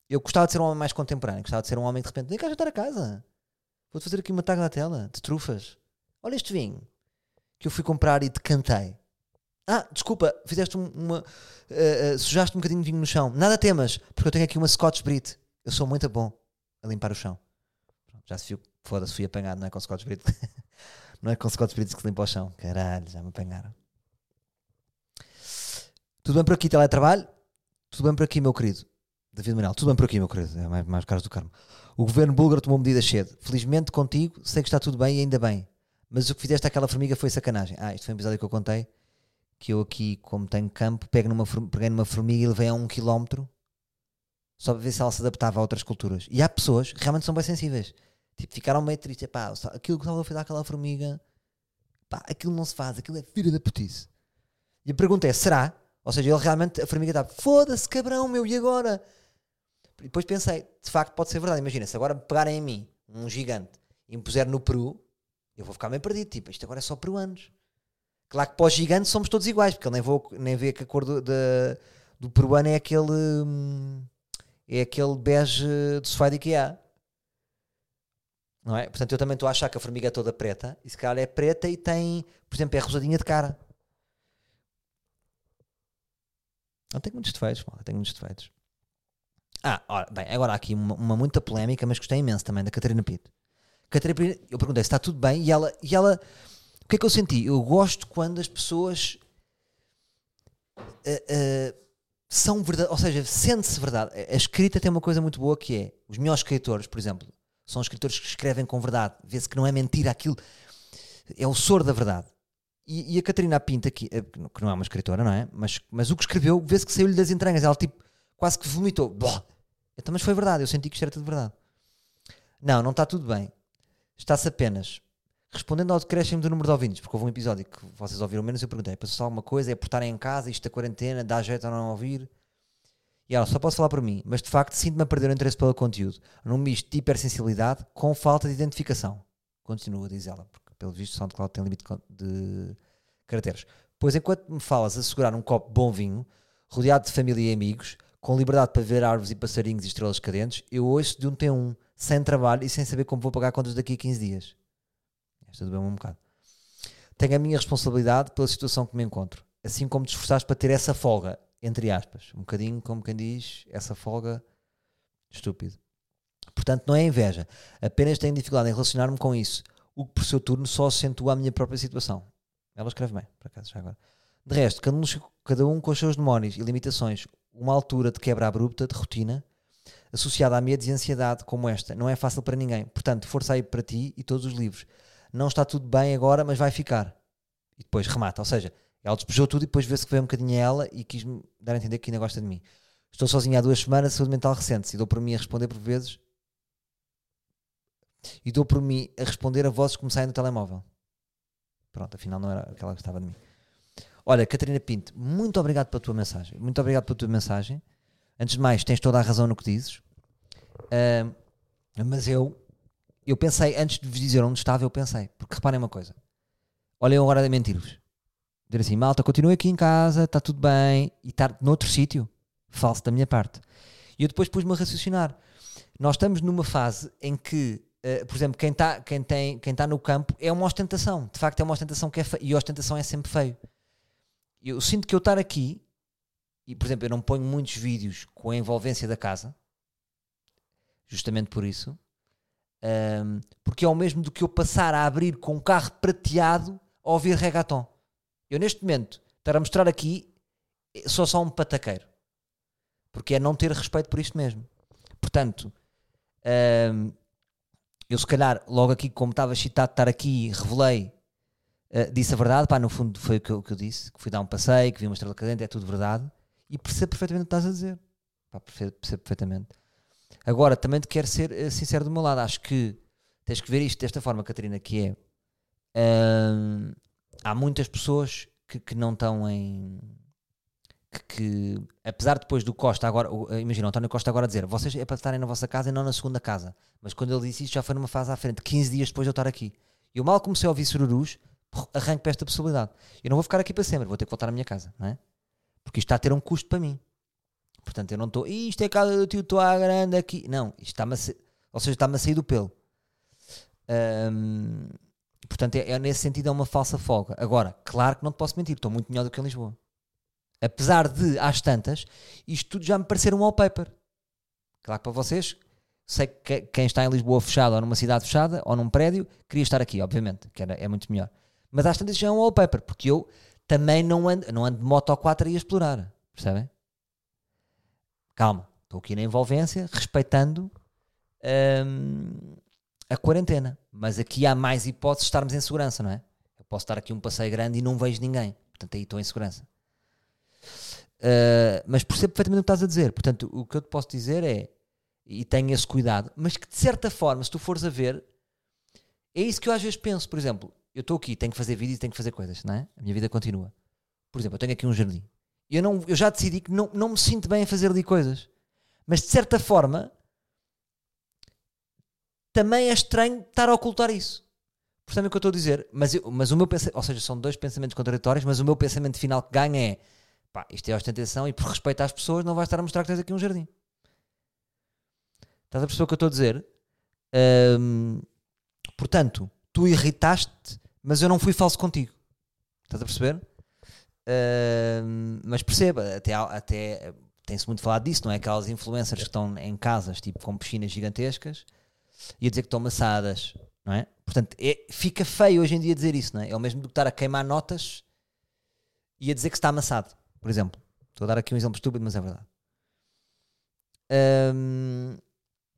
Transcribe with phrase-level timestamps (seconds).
[0.08, 2.26] eu gostava de ser um homem mais contemporâneo, gostava de ser um homem de repente,
[2.26, 3.24] vem cá jantar a casa.
[3.92, 5.78] Vou-te fazer aqui uma taga na tela de trufas.
[6.20, 6.82] Olha este vinho
[7.60, 8.98] que eu fui comprar e te cantei.
[9.70, 11.20] Ah, desculpa, fizeste uma.
[11.20, 13.30] Uh, uh, sujaste um bocadinho de vinho no chão.
[13.30, 15.38] Nada temas, porque eu tenho aqui uma Scotch Brit.
[15.64, 16.32] Eu sou muito bom
[16.82, 17.38] a limpar o chão.
[18.26, 20.24] Já se viu, foda-se, fui apanhado, não é com Scotch Brit.
[21.22, 22.52] não é com Scotch Brit que limpa o chão.
[22.56, 23.72] Caralho, já me apanharam.
[26.24, 27.28] Tudo bem por aqui, teletrabalho?
[27.90, 28.84] Tudo bem por aqui, meu querido?
[29.32, 30.58] David Manuel, tudo bem por aqui, meu querido?
[30.58, 31.52] É mais, mais caros do Carmo.
[31.96, 33.36] O governo búlgaro tomou medidas cedo.
[33.40, 35.68] Felizmente contigo, sei que está tudo bem e ainda bem.
[36.10, 37.76] Mas o que fizeste àquela formiga foi sacanagem.
[37.78, 38.88] Ah, isto foi um episódio que eu contei.
[39.60, 42.88] Que eu aqui, como tenho campo, pego numa, peguei numa formiga e levei a um
[42.88, 43.48] quilómetro
[44.58, 46.26] só para ver se ela se adaptava a outras culturas.
[46.30, 47.94] E há pessoas que realmente são bem sensíveis.
[48.36, 49.28] Tipo, ficaram meio tristes.
[49.28, 51.20] Pá, aquilo que estava a fazer àquela formiga,
[52.08, 54.08] pá, aquilo não se faz, aquilo é filha da putice.
[54.84, 55.72] E a pergunta é: será?
[56.04, 59.02] Ou seja, ele realmente, a formiga está, foda-se, cabrão, meu, e agora?
[60.00, 61.60] E depois pensei, de facto pode ser verdade.
[61.60, 64.98] Imagina, se agora pegarem em mim, um gigante, e me puser no Peru,
[65.56, 66.28] eu vou ficar meio perdido.
[66.28, 67.50] Tipo, isto agora é só peruanos.
[68.30, 70.84] Claro que para os gigantes somos todos iguais, porque ele nem, vou, nem vê que
[70.84, 71.32] a cor do, de,
[72.18, 73.10] do peruano é aquele.
[73.10, 74.02] Hum,
[74.68, 75.66] é aquele bege
[76.00, 76.78] de sofá de IKEA.
[78.64, 78.88] Não é?
[78.88, 81.18] Portanto, eu também estou a achar que a formiga é toda preta, e se calhar
[81.18, 83.58] é preta e tem, por exemplo, é rosadinha de cara.
[86.92, 88.52] Não tenho muitos defeitos, mal, tenho muitos defeitos.
[89.62, 92.70] Ah, ora, bem, agora há aqui uma, uma muita polémica, mas gostei imenso também da
[92.70, 93.30] Catarina Pinto.
[93.88, 96.20] Catarina Pinto, eu perguntei se está tudo bem e ela, e ela,
[96.90, 97.46] que é que eu senti?
[97.46, 99.16] Eu gosto quando as pessoas
[100.76, 101.74] uh, uh,
[102.28, 104.10] são verdade, ou seja, sente-se verdade.
[104.28, 107.28] A escrita tem uma coisa muito boa que é, os melhores escritores, por exemplo,
[107.64, 110.36] são escritores que escrevem com verdade, vê-se que não é mentira aquilo,
[111.36, 112.26] é o soro da verdade.
[112.84, 115.48] E, e a Catarina Pinto aqui, eh, que não é uma escritora, não é?
[115.52, 118.02] Mas, mas o que escreveu, vê-se que saiu-lhe das entranhas, ela tipo
[118.36, 119.16] quase que vomitou.
[119.96, 121.52] Então, mas foi verdade, eu senti que isto era tudo verdade.
[122.60, 123.52] Não, não está tudo bem.
[124.18, 125.00] Está-se apenas
[125.52, 128.62] respondendo ao decréscimo do número de ouvintes, porque houve um episódio que vocês ouviram menos,
[128.62, 131.66] eu perguntei, passou alguma coisa, é por estarem em casa, isto da quarentena, dá jeito
[131.66, 132.28] a não ouvir?
[133.28, 135.56] E ela, só posso falar por mim, mas de facto sinto-me a perder o interesse
[135.56, 139.22] pelo conteúdo, num misto de hipersensibilidade com falta de identificação.
[139.62, 142.76] Continua, diz ela, porque pelo visto o SoundCloud tem limite de
[143.26, 143.66] caracteres.
[143.98, 146.26] Pois enquanto me falas a segurar um copo de bom vinho,
[146.68, 150.64] rodeado de família e amigos, com liberdade para ver árvores e passarinhos e estrelas cadentes,
[150.70, 153.92] eu ouço de um T1, sem trabalho e sem saber como vou pagar contas daqui
[153.92, 154.59] a 15 dias.
[155.50, 156.16] Esta doeu-me um bocado.
[157.16, 160.70] Tenho a minha responsabilidade pela situação que me encontro, assim como te esforçaste para ter
[160.70, 162.32] essa folga, entre aspas.
[162.34, 164.42] Um bocadinho, como quem diz, essa folga
[165.30, 165.78] estúpido.
[166.54, 167.46] Portanto, não é inveja,
[167.80, 169.62] apenas tenho dificuldade em relacionar-me com isso,
[169.94, 172.24] o que por seu turno só acentua a minha própria situação.
[172.74, 173.96] Ela escreve bem, por acaso, já agora.
[174.44, 175.02] De resto, cada um,
[175.44, 179.44] cada um com os seus demónios e limitações, uma altura de quebra abrupta, de rotina,
[180.12, 182.86] associada a medos e ansiedade como esta, não é fácil para ninguém.
[182.86, 184.86] Portanto, força aí para ti e todos os livros.
[185.32, 187.16] Não está tudo bem agora, mas vai ficar.
[187.78, 188.40] E depois remata.
[188.40, 191.04] Ou seja, ela despejou tudo e depois vê-se que veio um bocadinho a ela e
[191.04, 192.60] quis-me dar a entender que ainda gosta de mim.
[193.12, 195.78] Estou sozinha há duas semanas, saúde mental recente, e dou por mim a responder por
[195.78, 196.18] vezes.
[198.44, 200.84] E dou por mim a responder a vozes que me saem no telemóvel.
[201.92, 203.34] Pronto, afinal não era aquela que estava de mim.
[204.24, 206.58] Olha, Catarina Pinto, muito obrigado pela tua mensagem.
[206.58, 207.82] Muito obrigado pela tua mensagem.
[208.38, 209.96] Antes de mais, tens toda a razão no que dizes.
[210.84, 211.34] Uh,
[212.04, 212.56] mas eu,
[213.26, 215.28] eu pensei, antes de vos dizer onde estava, eu pensei.
[215.38, 216.14] Porque reparem uma coisa.
[217.00, 217.98] Olhem agora a mentir-vos.
[218.68, 221.12] Dizer assim, malta, continua aqui em casa, está tudo bem.
[221.22, 222.28] E estar noutro sítio.
[222.68, 223.60] Falso da minha parte.
[224.18, 225.36] E eu depois pus-me a raciocinar.
[225.98, 229.86] Nós estamos numa fase em que Uh, por exemplo, quem está quem tem, quem tá
[229.86, 231.28] no campo é uma ostentação.
[231.30, 232.42] De facto, é uma ostentação que é feio.
[232.42, 233.54] E a ostentação é sempre feio
[234.62, 235.80] eu sinto que eu estar aqui,
[236.66, 239.54] e por exemplo, eu não ponho muitos vídeos com a envolvência da casa,
[241.08, 241.98] justamente por isso,
[242.82, 246.80] um, porque é o mesmo do que eu passar a abrir com um carro prateado
[247.04, 247.86] a ouvir reggaeton.
[248.48, 250.32] Eu neste momento, estar a mostrar aqui,
[251.06, 252.06] sou só um pataqueiro.
[253.12, 254.66] Porque é não ter respeito por isto mesmo.
[255.20, 255.72] Portanto,
[256.92, 257.12] um,
[258.08, 261.12] eu se calhar, logo aqui, como estava excitado de estar aqui, revelei
[261.90, 264.20] uh, disse a verdade, pá, no fundo foi o que eu, que eu, disse, que
[264.20, 266.30] fui dar um passeio, que vi uma estrela cadente, é tudo verdade,
[266.68, 267.98] e percebo perfeitamente o que estás a dizer.
[268.50, 269.68] Pá, percebo, percebo perfeitamente.
[270.44, 272.96] Agora, também te quero ser uh, sincero do meu lado, acho que
[273.44, 275.16] tens que ver isto desta forma, Catarina, que é
[275.96, 276.94] uh,
[277.44, 280.00] há muitas pessoas que, que não estão em
[281.10, 283.28] que, que, apesar depois do Costa agora,
[283.60, 286.04] imagina o António Costa agora dizer, vocês é para estarem na vossa casa e não
[286.04, 288.90] na segunda casa, mas quando ele disse isso já foi numa fase à frente, 15
[288.90, 289.72] dias depois de eu estar aqui.
[290.14, 291.38] Eu mal comecei a ouvir sururus,
[291.94, 292.90] arranco para esta possibilidade.
[293.22, 295.06] Eu não vou ficar aqui para sempre, vou ter que voltar à minha casa, não
[295.06, 295.18] é?
[295.84, 296.98] Porque isto está a ter um custo para mim.
[297.90, 300.46] Portanto, eu não estou, isto é casa do tio, estou à grande aqui.
[300.48, 301.36] Não, isto está-me a ser,
[301.72, 302.70] ou seja, está-me a sair do pelo.
[304.32, 304.88] Um,
[305.48, 307.34] portanto, é, é, nesse sentido é uma falsa folga.
[307.36, 309.76] Agora, claro que não te posso mentir, estou muito melhor do que em Lisboa.
[310.60, 312.04] Apesar de, às tantas,
[312.46, 313.90] isto tudo já me parecer um wallpaper.
[314.84, 315.56] Claro que para vocês,
[316.06, 319.64] sei que quem está em Lisboa fechado ou numa cidade fechada ou num prédio, queria
[319.64, 321.28] estar aqui, obviamente, que era, é muito melhor.
[321.72, 323.26] Mas às tantas já é um wallpaper, porque eu
[323.66, 326.12] também não ando, não ando de moto 4 a explorar.
[326.32, 326.70] Percebem?
[328.34, 330.70] Calma, estou aqui na envolvência, respeitando
[331.86, 332.56] hum,
[333.08, 333.78] a quarentena.
[333.92, 336.22] Mas aqui há mais hipóteses de estarmos em segurança, não é?
[336.58, 338.56] Eu posso estar aqui um passeio grande e não vejo ninguém.
[338.70, 339.66] Portanto, aí estou em segurança.
[341.18, 343.12] Uh, mas percebo perfeitamente o que estás a dizer.
[343.12, 344.70] Portanto, o que eu te posso dizer é,
[345.26, 348.24] e tenho esse cuidado, mas que de certa forma, se tu fores a ver,
[349.34, 350.28] é isso que eu às vezes penso.
[350.28, 352.88] Por exemplo, eu estou aqui, tenho que fazer vídeos, tenho que fazer coisas, não é?
[352.96, 353.72] A minha vida continua.
[354.32, 355.22] Por exemplo, eu tenho aqui um jardim.
[355.70, 358.48] Eu, não, eu já decidi que não, não me sinto bem a fazer ali coisas.
[359.06, 360.12] Mas de certa forma,
[362.52, 364.44] também é estranho estar a ocultar isso.
[365.06, 365.88] Percebem o que eu estou a dizer?
[365.92, 368.76] Mas, eu, mas o meu pensamento, ou seja, são dois pensamentos contraditórios, mas o meu
[368.76, 369.98] pensamento final que ganha é
[370.52, 373.08] pá, isto é ostentação e por respeito às pessoas não vais estar a mostrar que
[373.08, 373.66] tens aqui um jardim.
[375.64, 376.66] Estás a perceber o que eu estou a dizer?
[378.96, 382.12] Portanto, tu irritaste, mas eu não fui falso contigo.
[382.84, 383.40] Estás a perceber?
[385.44, 387.12] Mas perceba, até, até
[387.46, 388.36] tem-se muito falado disso, não é?
[388.36, 391.64] Aquelas influencers que estão em casas, tipo com piscinas gigantescas,
[392.40, 393.54] e a dizer que estão maçadas,
[393.84, 394.06] não é?
[394.24, 396.50] Portanto, é, fica feio hoje em dia dizer isso, não é?
[396.50, 398.04] É o mesmo do que estar a queimar notas
[399.20, 400.80] e a dizer que está amassado, por exemplo.
[401.08, 402.46] Estou a dar aqui um exemplo estúpido, mas é verdade.
[404.54, 405.16] Um,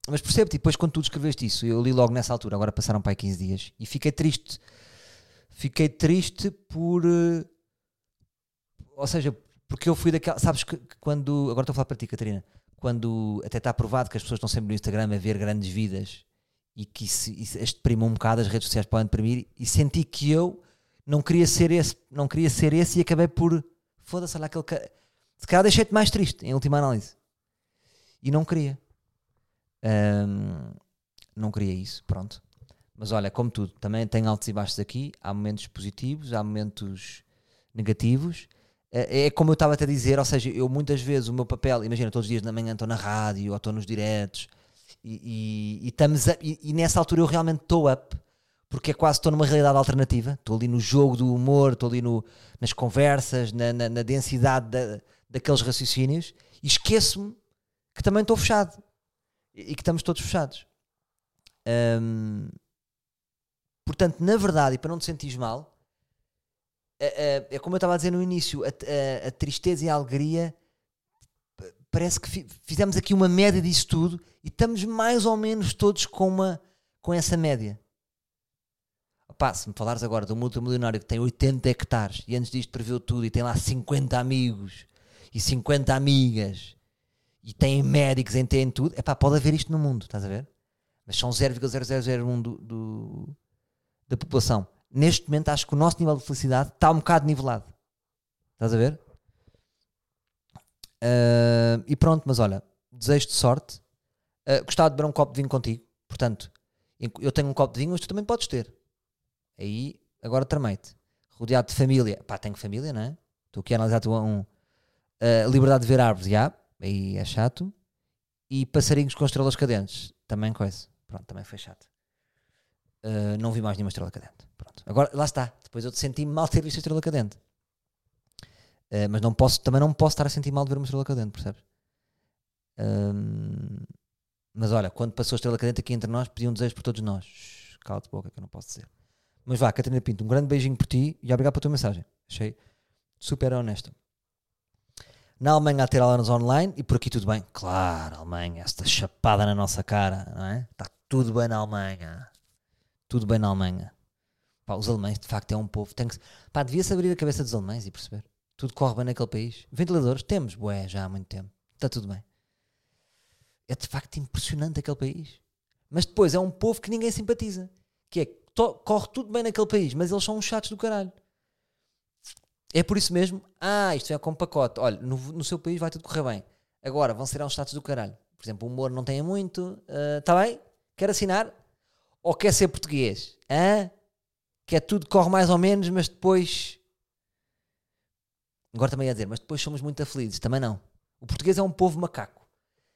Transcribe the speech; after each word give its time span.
mas 0.08 0.20
percebo, 0.20 0.50
tipo, 0.50 0.60
depois 0.60 0.76
quando 0.76 0.92
tu 0.92 1.00
descreveste 1.00 1.46
isso, 1.46 1.64
eu 1.64 1.82
li 1.82 1.92
logo 1.92 2.12
nessa 2.12 2.32
altura, 2.32 2.56
agora 2.56 2.72
passaram 2.72 3.00
para 3.00 3.12
aí 3.12 3.16
15 3.16 3.38
dias, 3.38 3.72
e 3.78 3.86
fiquei 3.86 4.12
triste. 4.12 4.58
Fiquei 5.50 5.88
triste 5.88 6.50
por. 6.50 7.04
Uh, 7.04 7.44
ou 8.96 9.06
seja, 9.06 9.36
porque 9.68 9.88
eu 9.88 9.94
fui 9.94 10.10
daquela. 10.10 10.38
Sabes 10.38 10.64
que, 10.64 10.76
que 10.76 10.96
quando. 11.00 11.48
Agora 11.50 11.62
estou 11.62 11.72
a 11.72 11.74
falar 11.74 11.86
para 11.86 11.96
ti, 11.96 12.06
Catarina. 12.06 12.44
Quando 12.76 13.40
até 13.44 13.58
está 13.58 13.72
provado 13.72 14.10
que 14.10 14.16
as 14.16 14.22
pessoas 14.22 14.38
estão 14.38 14.48
sempre 14.48 14.68
no 14.68 14.74
Instagram 14.74 15.04
a 15.04 15.18
ver 15.18 15.38
grandes 15.38 15.68
vidas 15.68 16.24
e 16.74 16.84
que 16.84 17.04
isso, 17.04 17.30
isso 17.30 17.58
as 17.58 17.72
deprimam 17.72 18.08
um 18.08 18.14
bocado, 18.14 18.40
as 18.40 18.48
redes 18.48 18.66
sociais 18.66 18.86
podem 18.86 19.06
deprimir, 19.06 19.46
e 19.58 19.66
senti 19.66 20.02
que 20.04 20.30
eu 20.30 20.60
não 21.06 21.20
queria 21.20 21.46
ser 21.46 21.70
esse, 21.70 21.96
não 22.10 22.26
queria 22.26 22.50
ser 22.50 22.72
esse 22.72 22.98
e 22.98 23.02
acabei 23.02 23.28
por. 23.28 23.64
Foda-se, 24.02 24.36
olha 24.36 24.46
aquele. 24.46 24.64
Se 25.36 25.46
calhar 25.46 25.62
deixei-te 25.62 25.92
mais 25.92 26.10
triste, 26.10 26.44
em 26.44 26.54
última 26.54 26.78
análise. 26.78 27.16
E 28.22 28.30
não 28.30 28.44
queria. 28.44 28.78
Um, 29.84 30.72
não 31.34 31.50
queria 31.50 31.72
isso, 31.72 32.04
pronto. 32.04 32.42
Mas 32.96 33.10
olha, 33.10 33.30
como 33.30 33.50
tudo, 33.50 33.72
também 33.80 34.06
tem 34.06 34.26
altos 34.26 34.46
e 34.48 34.52
baixos 34.52 34.78
aqui. 34.78 35.12
Há 35.20 35.34
momentos 35.34 35.66
positivos, 35.66 36.32
há 36.32 36.42
momentos 36.44 37.24
negativos. 37.74 38.48
É, 38.92 39.26
é 39.26 39.30
como 39.30 39.50
eu 39.50 39.54
estava 39.54 39.72
a 39.74 39.76
te 39.76 39.86
dizer, 39.86 40.18
ou 40.18 40.24
seja, 40.24 40.50
eu 40.50 40.68
muitas 40.68 41.00
vezes 41.00 41.28
o 41.28 41.32
meu 41.32 41.46
papel, 41.46 41.82
imagina, 41.82 42.10
todos 42.10 42.26
os 42.26 42.28
dias 42.28 42.42
na 42.42 42.52
manhã 42.52 42.72
estou 42.72 42.86
na 42.86 42.94
rádio 42.94 43.50
ou 43.52 43.56
estou 43.56 43.72
nos 43.72 43.86
diretos 43.86 44.48
e, 45.02 45.80
e, 45.82 45.86
e, 45.86 45.88
estamos 45.88 46.28
a, 46.28 46.36
e, 46.42 46.58
e 46.62 46.72
nessa 46.72 46.98
altura 46.98 47.22
eu 47.22 47.26
realmente 47.26 47.62
estou 47.62 47.90
up 47.90 48.16
porque 48.72 48.90
é 48.90 48.94
quase 48.94 49.18
estou 49.18 49.30
numa 49.30 49.44
realidade 49.44 49.76
alternativa. 49.76 50.32
Estou 50.32 50.56
ali 50.56 50.66
no 50.66 50.80
jogo 50.80 51.14
do 51.14 51.34
humor, 51.34 51.74
estou 51.74 51.90
ali 51.90 52.00
no, 52.00 52.24
nas 52.58 52.72
conversas, 52.72 53.52
na, 53.52 53.70
na, 53.70 53.88
na 53.88 54.02
densidade 54.02 54.70
da, 54.70 54.98
daqueles 55.28 55.60
raciocínios 55.60 56.32
e 56.62 56.68
esqueço-me 56.68 57.36
que 57.94 58.02
também 58.02 58.22
estou 58.22 58.34
fechado 58.34 58.82
e, 59.54 59.74
que 59.74 59.82
estamos 59.82 60.02
todos 60.02 60.22
fechados. 60.22 60.66
Um, 62.00 62.48
portanto, 63.84 64.20
na 64.20 64.38
verdade, 64.38 64.76
e 64.76 64.78
para 64.78 64.90
não 64.90 64.98
te 64.98 65.04
sentires 65.04 65.36
mal, 65.36 65.71
é, 67.50 67.58
como 67.58 67.74
eu 67.74 67.78
estava 67.78 67.94
a 67.94 67.96
dizer 67.96 68.12
no 68.12 68.22
início, 68.22 68.64
a, 68.64 68.68
a, 68.68 69.28
a, 69.28 69.30
tristeza 69.30 69.84
e 69.84 69.88
a 69.88 69.94
alegria 69.94 70.54
parece 71.90 72.20
que 72.20 72.46
fizemos 72.64 72.96
aqui 72.96 73.12
uma 73.12 73.28
média 73.28 73.60
disso 73.60 73.86
tudo 73.86 74.20
e 74.42 74.48
estamos 74.48 74.84
mais 74.84 75.26
ou 75.26 75.36
menos 75.36 75.74
todos 75.74 76.06
com, 76.06 76.28
uma, 76.28 76.60
com 77.00 77.12
essa 77.12 77.36
média. 77.36 77.78
Opa, 79.28 79.52
se 79.52 79.68
me 79.68 79.74
falares 79.76 80.02
agora 80.02 80.24
de 80.24 80.32
um 80.32 80.36
multimilionário 80.36 81.00
que 81.00 81.06
tem 81.06 81.18
80 81.18 81.68
hectares 81.68 82.22
e 82.28 82.36
antes 82.36 82.50
disto 82.50 82.70
preveu 82.70 83.00
tudo 83.00 83.24
e 83.24 83.30
tem 83.30 83.42
lá 83.42 83.56
50 83.56 84.18
amigos 84.18 84.86
e 85.34 85.40
50 85.40 85.94
amigas 85.94 86.76
e 87.42 87.52
tem 87.52 87.82
médicos 87.82 88.36
em 88.36 88.46
tem 88.46 88.70
tudo, 88.70 88.94
epá, 88.96 89.16
pode 89.16 89.36
haver 89.36 89.52
isto 89.54 89.72
no 89.72 89.78
mundo, 89.78 90.04
estás 90.04 90.24
a 90.24 90.28
ver? 90.28 90.48
Mas 91.04 91.18
são 91.18 91.30
0,0001 91.30 92.42
do, 92.42 92.58
do, 92.58 93.36
da 94.08 94.16
população 94.16 94.66
neste 94.92 95.28
momento 95.28 95.48
acho 95.48 95.66
que 95.66 95.74
o 95.74 95.78
nosso 95.78 95.98
nível 95.98 96.16
de 96.16 96.24
felicidade 96.24 96.70
está 96.70 96.90
um 96.90 96.96
bocado 96.96 97.26
nivelado. 97.26 97.64
Estás 98.54 98.74
a 98.74 98.76
ver? 98.76 99.00
Uh, 101.02 101.82
e 101.86 101.96
pronto, 101.96 102.24
mas 102.26 102.38
olha, 102.38 102.62
desejo-te 102.92 103.32
sorte. 103.32 103.82
Uh, 104.48 104.64
gostava 104.64 104.90
de 104.90 104.96
beber 104.96 105.08
um 105.08 105.12
copo 105.12 105.32
de 105.32 105.38
vinho 105.38 105.48
contigo. 105.48 105.84
Portanto, 106.06 106.52
eu 107.20 107.32
tenho 107.32 107.48
um 107.48 107.54
copo 107.54 107.74
de 107.74 107.80
vinho, 107.80 107.90
mas 107.92 108.00
tu 108.00 108.06
também 108.06 108.24
podes 108.24 108.46
ter. 108.46 108.72
Aí, 109.58 110.00
agora 110.22 110.44
tramei-te. 110.44 110.96
Rodeado 111.30 111.68
de 111.68 111.74
família. 111.74 112.22
Pá, 112.24 112.38
tenho 112.38 112.54
família, 112.54 112.92
não 112.92 113.00
é? 113.00 113.16
Estou 113.46 113.60
aqui 113.60 113.74
a 113.74 113.76
analisar 113.76 114.00
tua 114.00 114.20
um. 114.20 114.40
Uh, 114.40 115.48
liberdade 115.50 115.82
de 115.82 115.88
ver 115.88 116.00
árvores, 116.00 116.30
já. 116.30 116.52
Aí 116.80 117.16
é 117.16 117.24
chato. 117.24 117.72
E 118.50 118.66
passarinhos 118.66 119.14
com 119.14 119.24
estrelas 119.24 119.56
cadentes. 119.56 120.12
Também 120.28 120.52
coisa. 120.52 120.86
Pronto, 121.06 121.24
também 121.24 121.44
foi 121.44 121.58
chato. 121.58 121.91
Uh, 123.04 123.36
não 123.40 123.50
vi 123.50 123.60
mais 123.60 123.76
nenhuma 123.76 123.88
estrela 123.88 124.10
cadente. 124.10 124.46
Pronto. 124.56 124.82
Agora, 124.86 125.10
lá 125.12 125.24
está. 125.24 125.52
Depois 125.64 125.84
eu 125.84 125.92
senti-me 125.92 126.32
mal 126.32 126.46
ter 126.46 126.62
visto 126.62 126.76
a 126.76 126.80
estrela 126.80 127.00
cadente. 127.00 127.36
Uh, 128.90 129.08
mas 129.10 129.20
não 129.20 129.34
posso, 129.34 129.60
também 129.60 129.80
não 129.80 129.92
posso 129.92 130.14
estar 130.14 130.26
a 130.26 130.30
sentir 130.30 130.52
mal 130.52 130.64
de 130.64 130.70
ver 130.70 130.76
uma 130.76 130.84
estrela 130.84 131.04
cadente, 131.04 131.32
percebes? 131.32 131.64
Um, 132.78 133.76
mas 134.54 134.70
olha, 134.70 134.90
quando 134.90 135.12
passou 135.12 135.34
a 135.34 135.38
estrela 135.38 135.58
cadente 135.58 135.80
aqui 135.80 135.92
entre 135.92 136.10
nós, 136.10 136.28
pedi 136.28 136.48
um 136.48 136.52
desejo 136.52 136.74
por 136.74 136.82
todos 136.82 137.00
nós. 137.00 137.26
Cala-te 137.80 138.08
boca, 138.10 138.30
que 138.30 138.38
eu 138.38 138.42
não 138.42 138.48
posso 138.48 138.68
dizer. 138.68 138.88
Mas 139.44 139.58
vá, 139.58 139.72
Catarina 139.72 140.00
Pinto, 140.00 140.22
um 140.22 140.28
grande 140.28 140.46
beijinho 140.46 140.76
por 140.76 140.86
ti 140.86 141.18
e 141.22 141.32
obrigado 141.32 141.54
pela 141.54 141.62
tua 141.62 141.70
mensagem. 141.70 142.04
Achei 142.30 142.56
super 143.18 143.52
honesta. 143.52 143.90
Na 145.40 145.52
Alemanha 145.52 145.82
a 145.82 145.88
ter 145.88 146.00
aulas 146.00 146.28
online 146.28 146.72
e 146.76 146.84
por 146.84 146.98
aqui 146.98 147.10
tudo 147.10 147.26
bem. 147.26 147.44
Claro, 147.52 148.16
Alemanha, 148.16 148.62
esta 148.62 148.84
chapada 148.84 149.44
na 149.44 149.56
nossa 149.56 149.82
cara, 149.82 150.32
não 150.36 150.44
é? 150.44 150.68
Está 150.70 150.86
tudo 151.08 151.32
bem 151.32 151.48
na 151.48 151.56
Alemanha 151.56 152.31
tudo 153.12 153.26
bem 153.26 153.38
na 153.38 153.48
Alemanha. 153.48 153.94
Pá, 154.64 154.74
os 154.74 154.88
alemães, 154.88 155.18
de 155.18 155.28
facto, 155.28 155.52
é 155.52 155.56
um 155.56 155.66
povo. 155.66 155.94
Tem 155.94 156.08
que, 156.08 156.16
pá, 156.50 156.62
devia-se 156.62 156.94
abrir 156.94 157.12
a 157.12 157.16
cabeça 157.16 157.42
dos 157.42 157.54
alemães 157.54 157.86
e 157.86 157.90
perceber. 157.90 158.24
Tudo 158.56 158.72
corre 158.72 158.94
bem 158.94 159.04
naquele 159.04 159.28
país. 159.28 159.66
Ventiladores, 159.70 160.22
temos, 160.22 160.54
bué, 160.54 160.88
já 160.88 161.04
há 161.04 161.08
muito 161.10 161.26
tempo. 161.26 161.50
Está 161.74 161.90
tudo 161.90 162.08
bem. 162.08 162.24
É 163.68 163.74
de 163.74 163.86
facto 163.86 164.16
impressionante 164.16 164.80
aquele 164.80 164.96
país. 164.96 165.40
Mas 165.90 166.06
depois 166.06 166.32
é 166.32 166.38
um 166.38 166.50
povo 166.50 166.80
que 166.80 166.88
ninguém 166.88 167.10
simpatiza. 167.10 167.68
Que 168.08 168.20
é, 168.20 168.24
to, 168.54 168.72
corre 168.76 169.08
tudo 169.08 169.30
bem 169.30 169.42
naquele 169.42 169.66
país, 169.66 169.92
mas 169.92 170.10
eles 170.10 170.24
são 170.24 170.38
uns 170.38 170.46
chatos 170.46 170.70
do 170.70 170.78
caralho. 170.78 171.12
É 172.72 172.82
por 172.82 172.96
isso 172.96 173.12
mesmo, 173.12 173.42
ah, 173.60 173.94
isto 173.94 174.10
é 174.10 174.16
com 174.16 174.34
pacote. 174.34 174.80
Olha, 174.80 174.98
no, 175.02 175.18
no 175.18 175.44
seu 175.44 175.58
país 175.58 175.78
vai 175.78 175.90
tudo 175.90 176.02
correr 176.02 176.22
bem. 176.22 176.44
Agora 176.82 177.12
vão 177.12 177.26
ser 177.26 177.42
uns 177.42 177.52
chatos 177.52 177.74
do 177.74 177.82
caralho. 177.82 178.16
Por 178.38 178.44
exemplo, 178.46 178.66
o 178.66 178.72
humor 178.72 178.90
não 178.90 179.04
tem 179.04 179.20
muito. 179.20 179.78
Está 180.18 180.34
uh, 180.34 180.40
bem? 180.40 180.58
Quer 180.96 181.10
assinar? 181.10 181.61
Ou 182.22 182.34
quer 182.34 182.52
ser 182.52 182.68
português? 182.68 183.36
Hã? 183.50 183.90
Que 184.66 184.76
é 184.76 184.80
tudo 184.80 185.08
corre 185.08 185.28
mais 185.28 185.50
ou 185.50 185.58
menos, 185.58 185.88
mas 185.88 186.08
depois. 186.08 186.78
Agora 188.74 188.90
também 188.90 189.08
ia 189.08 189.14
dizer, 189.14 189.26
mas 189.26 189.40
depois 189.40 189.60
somos 189.60 189.80
muito 189.80 190.02
aflitos. 190.02 190.38
Também 190.38 190.60
não. 190.60 190.80
O 191.20 191.26
português 191.26 191.58
é 191.58 191.62
um 191.62 191.70
povo 191.70 192.00
macaco. 192.00 192.46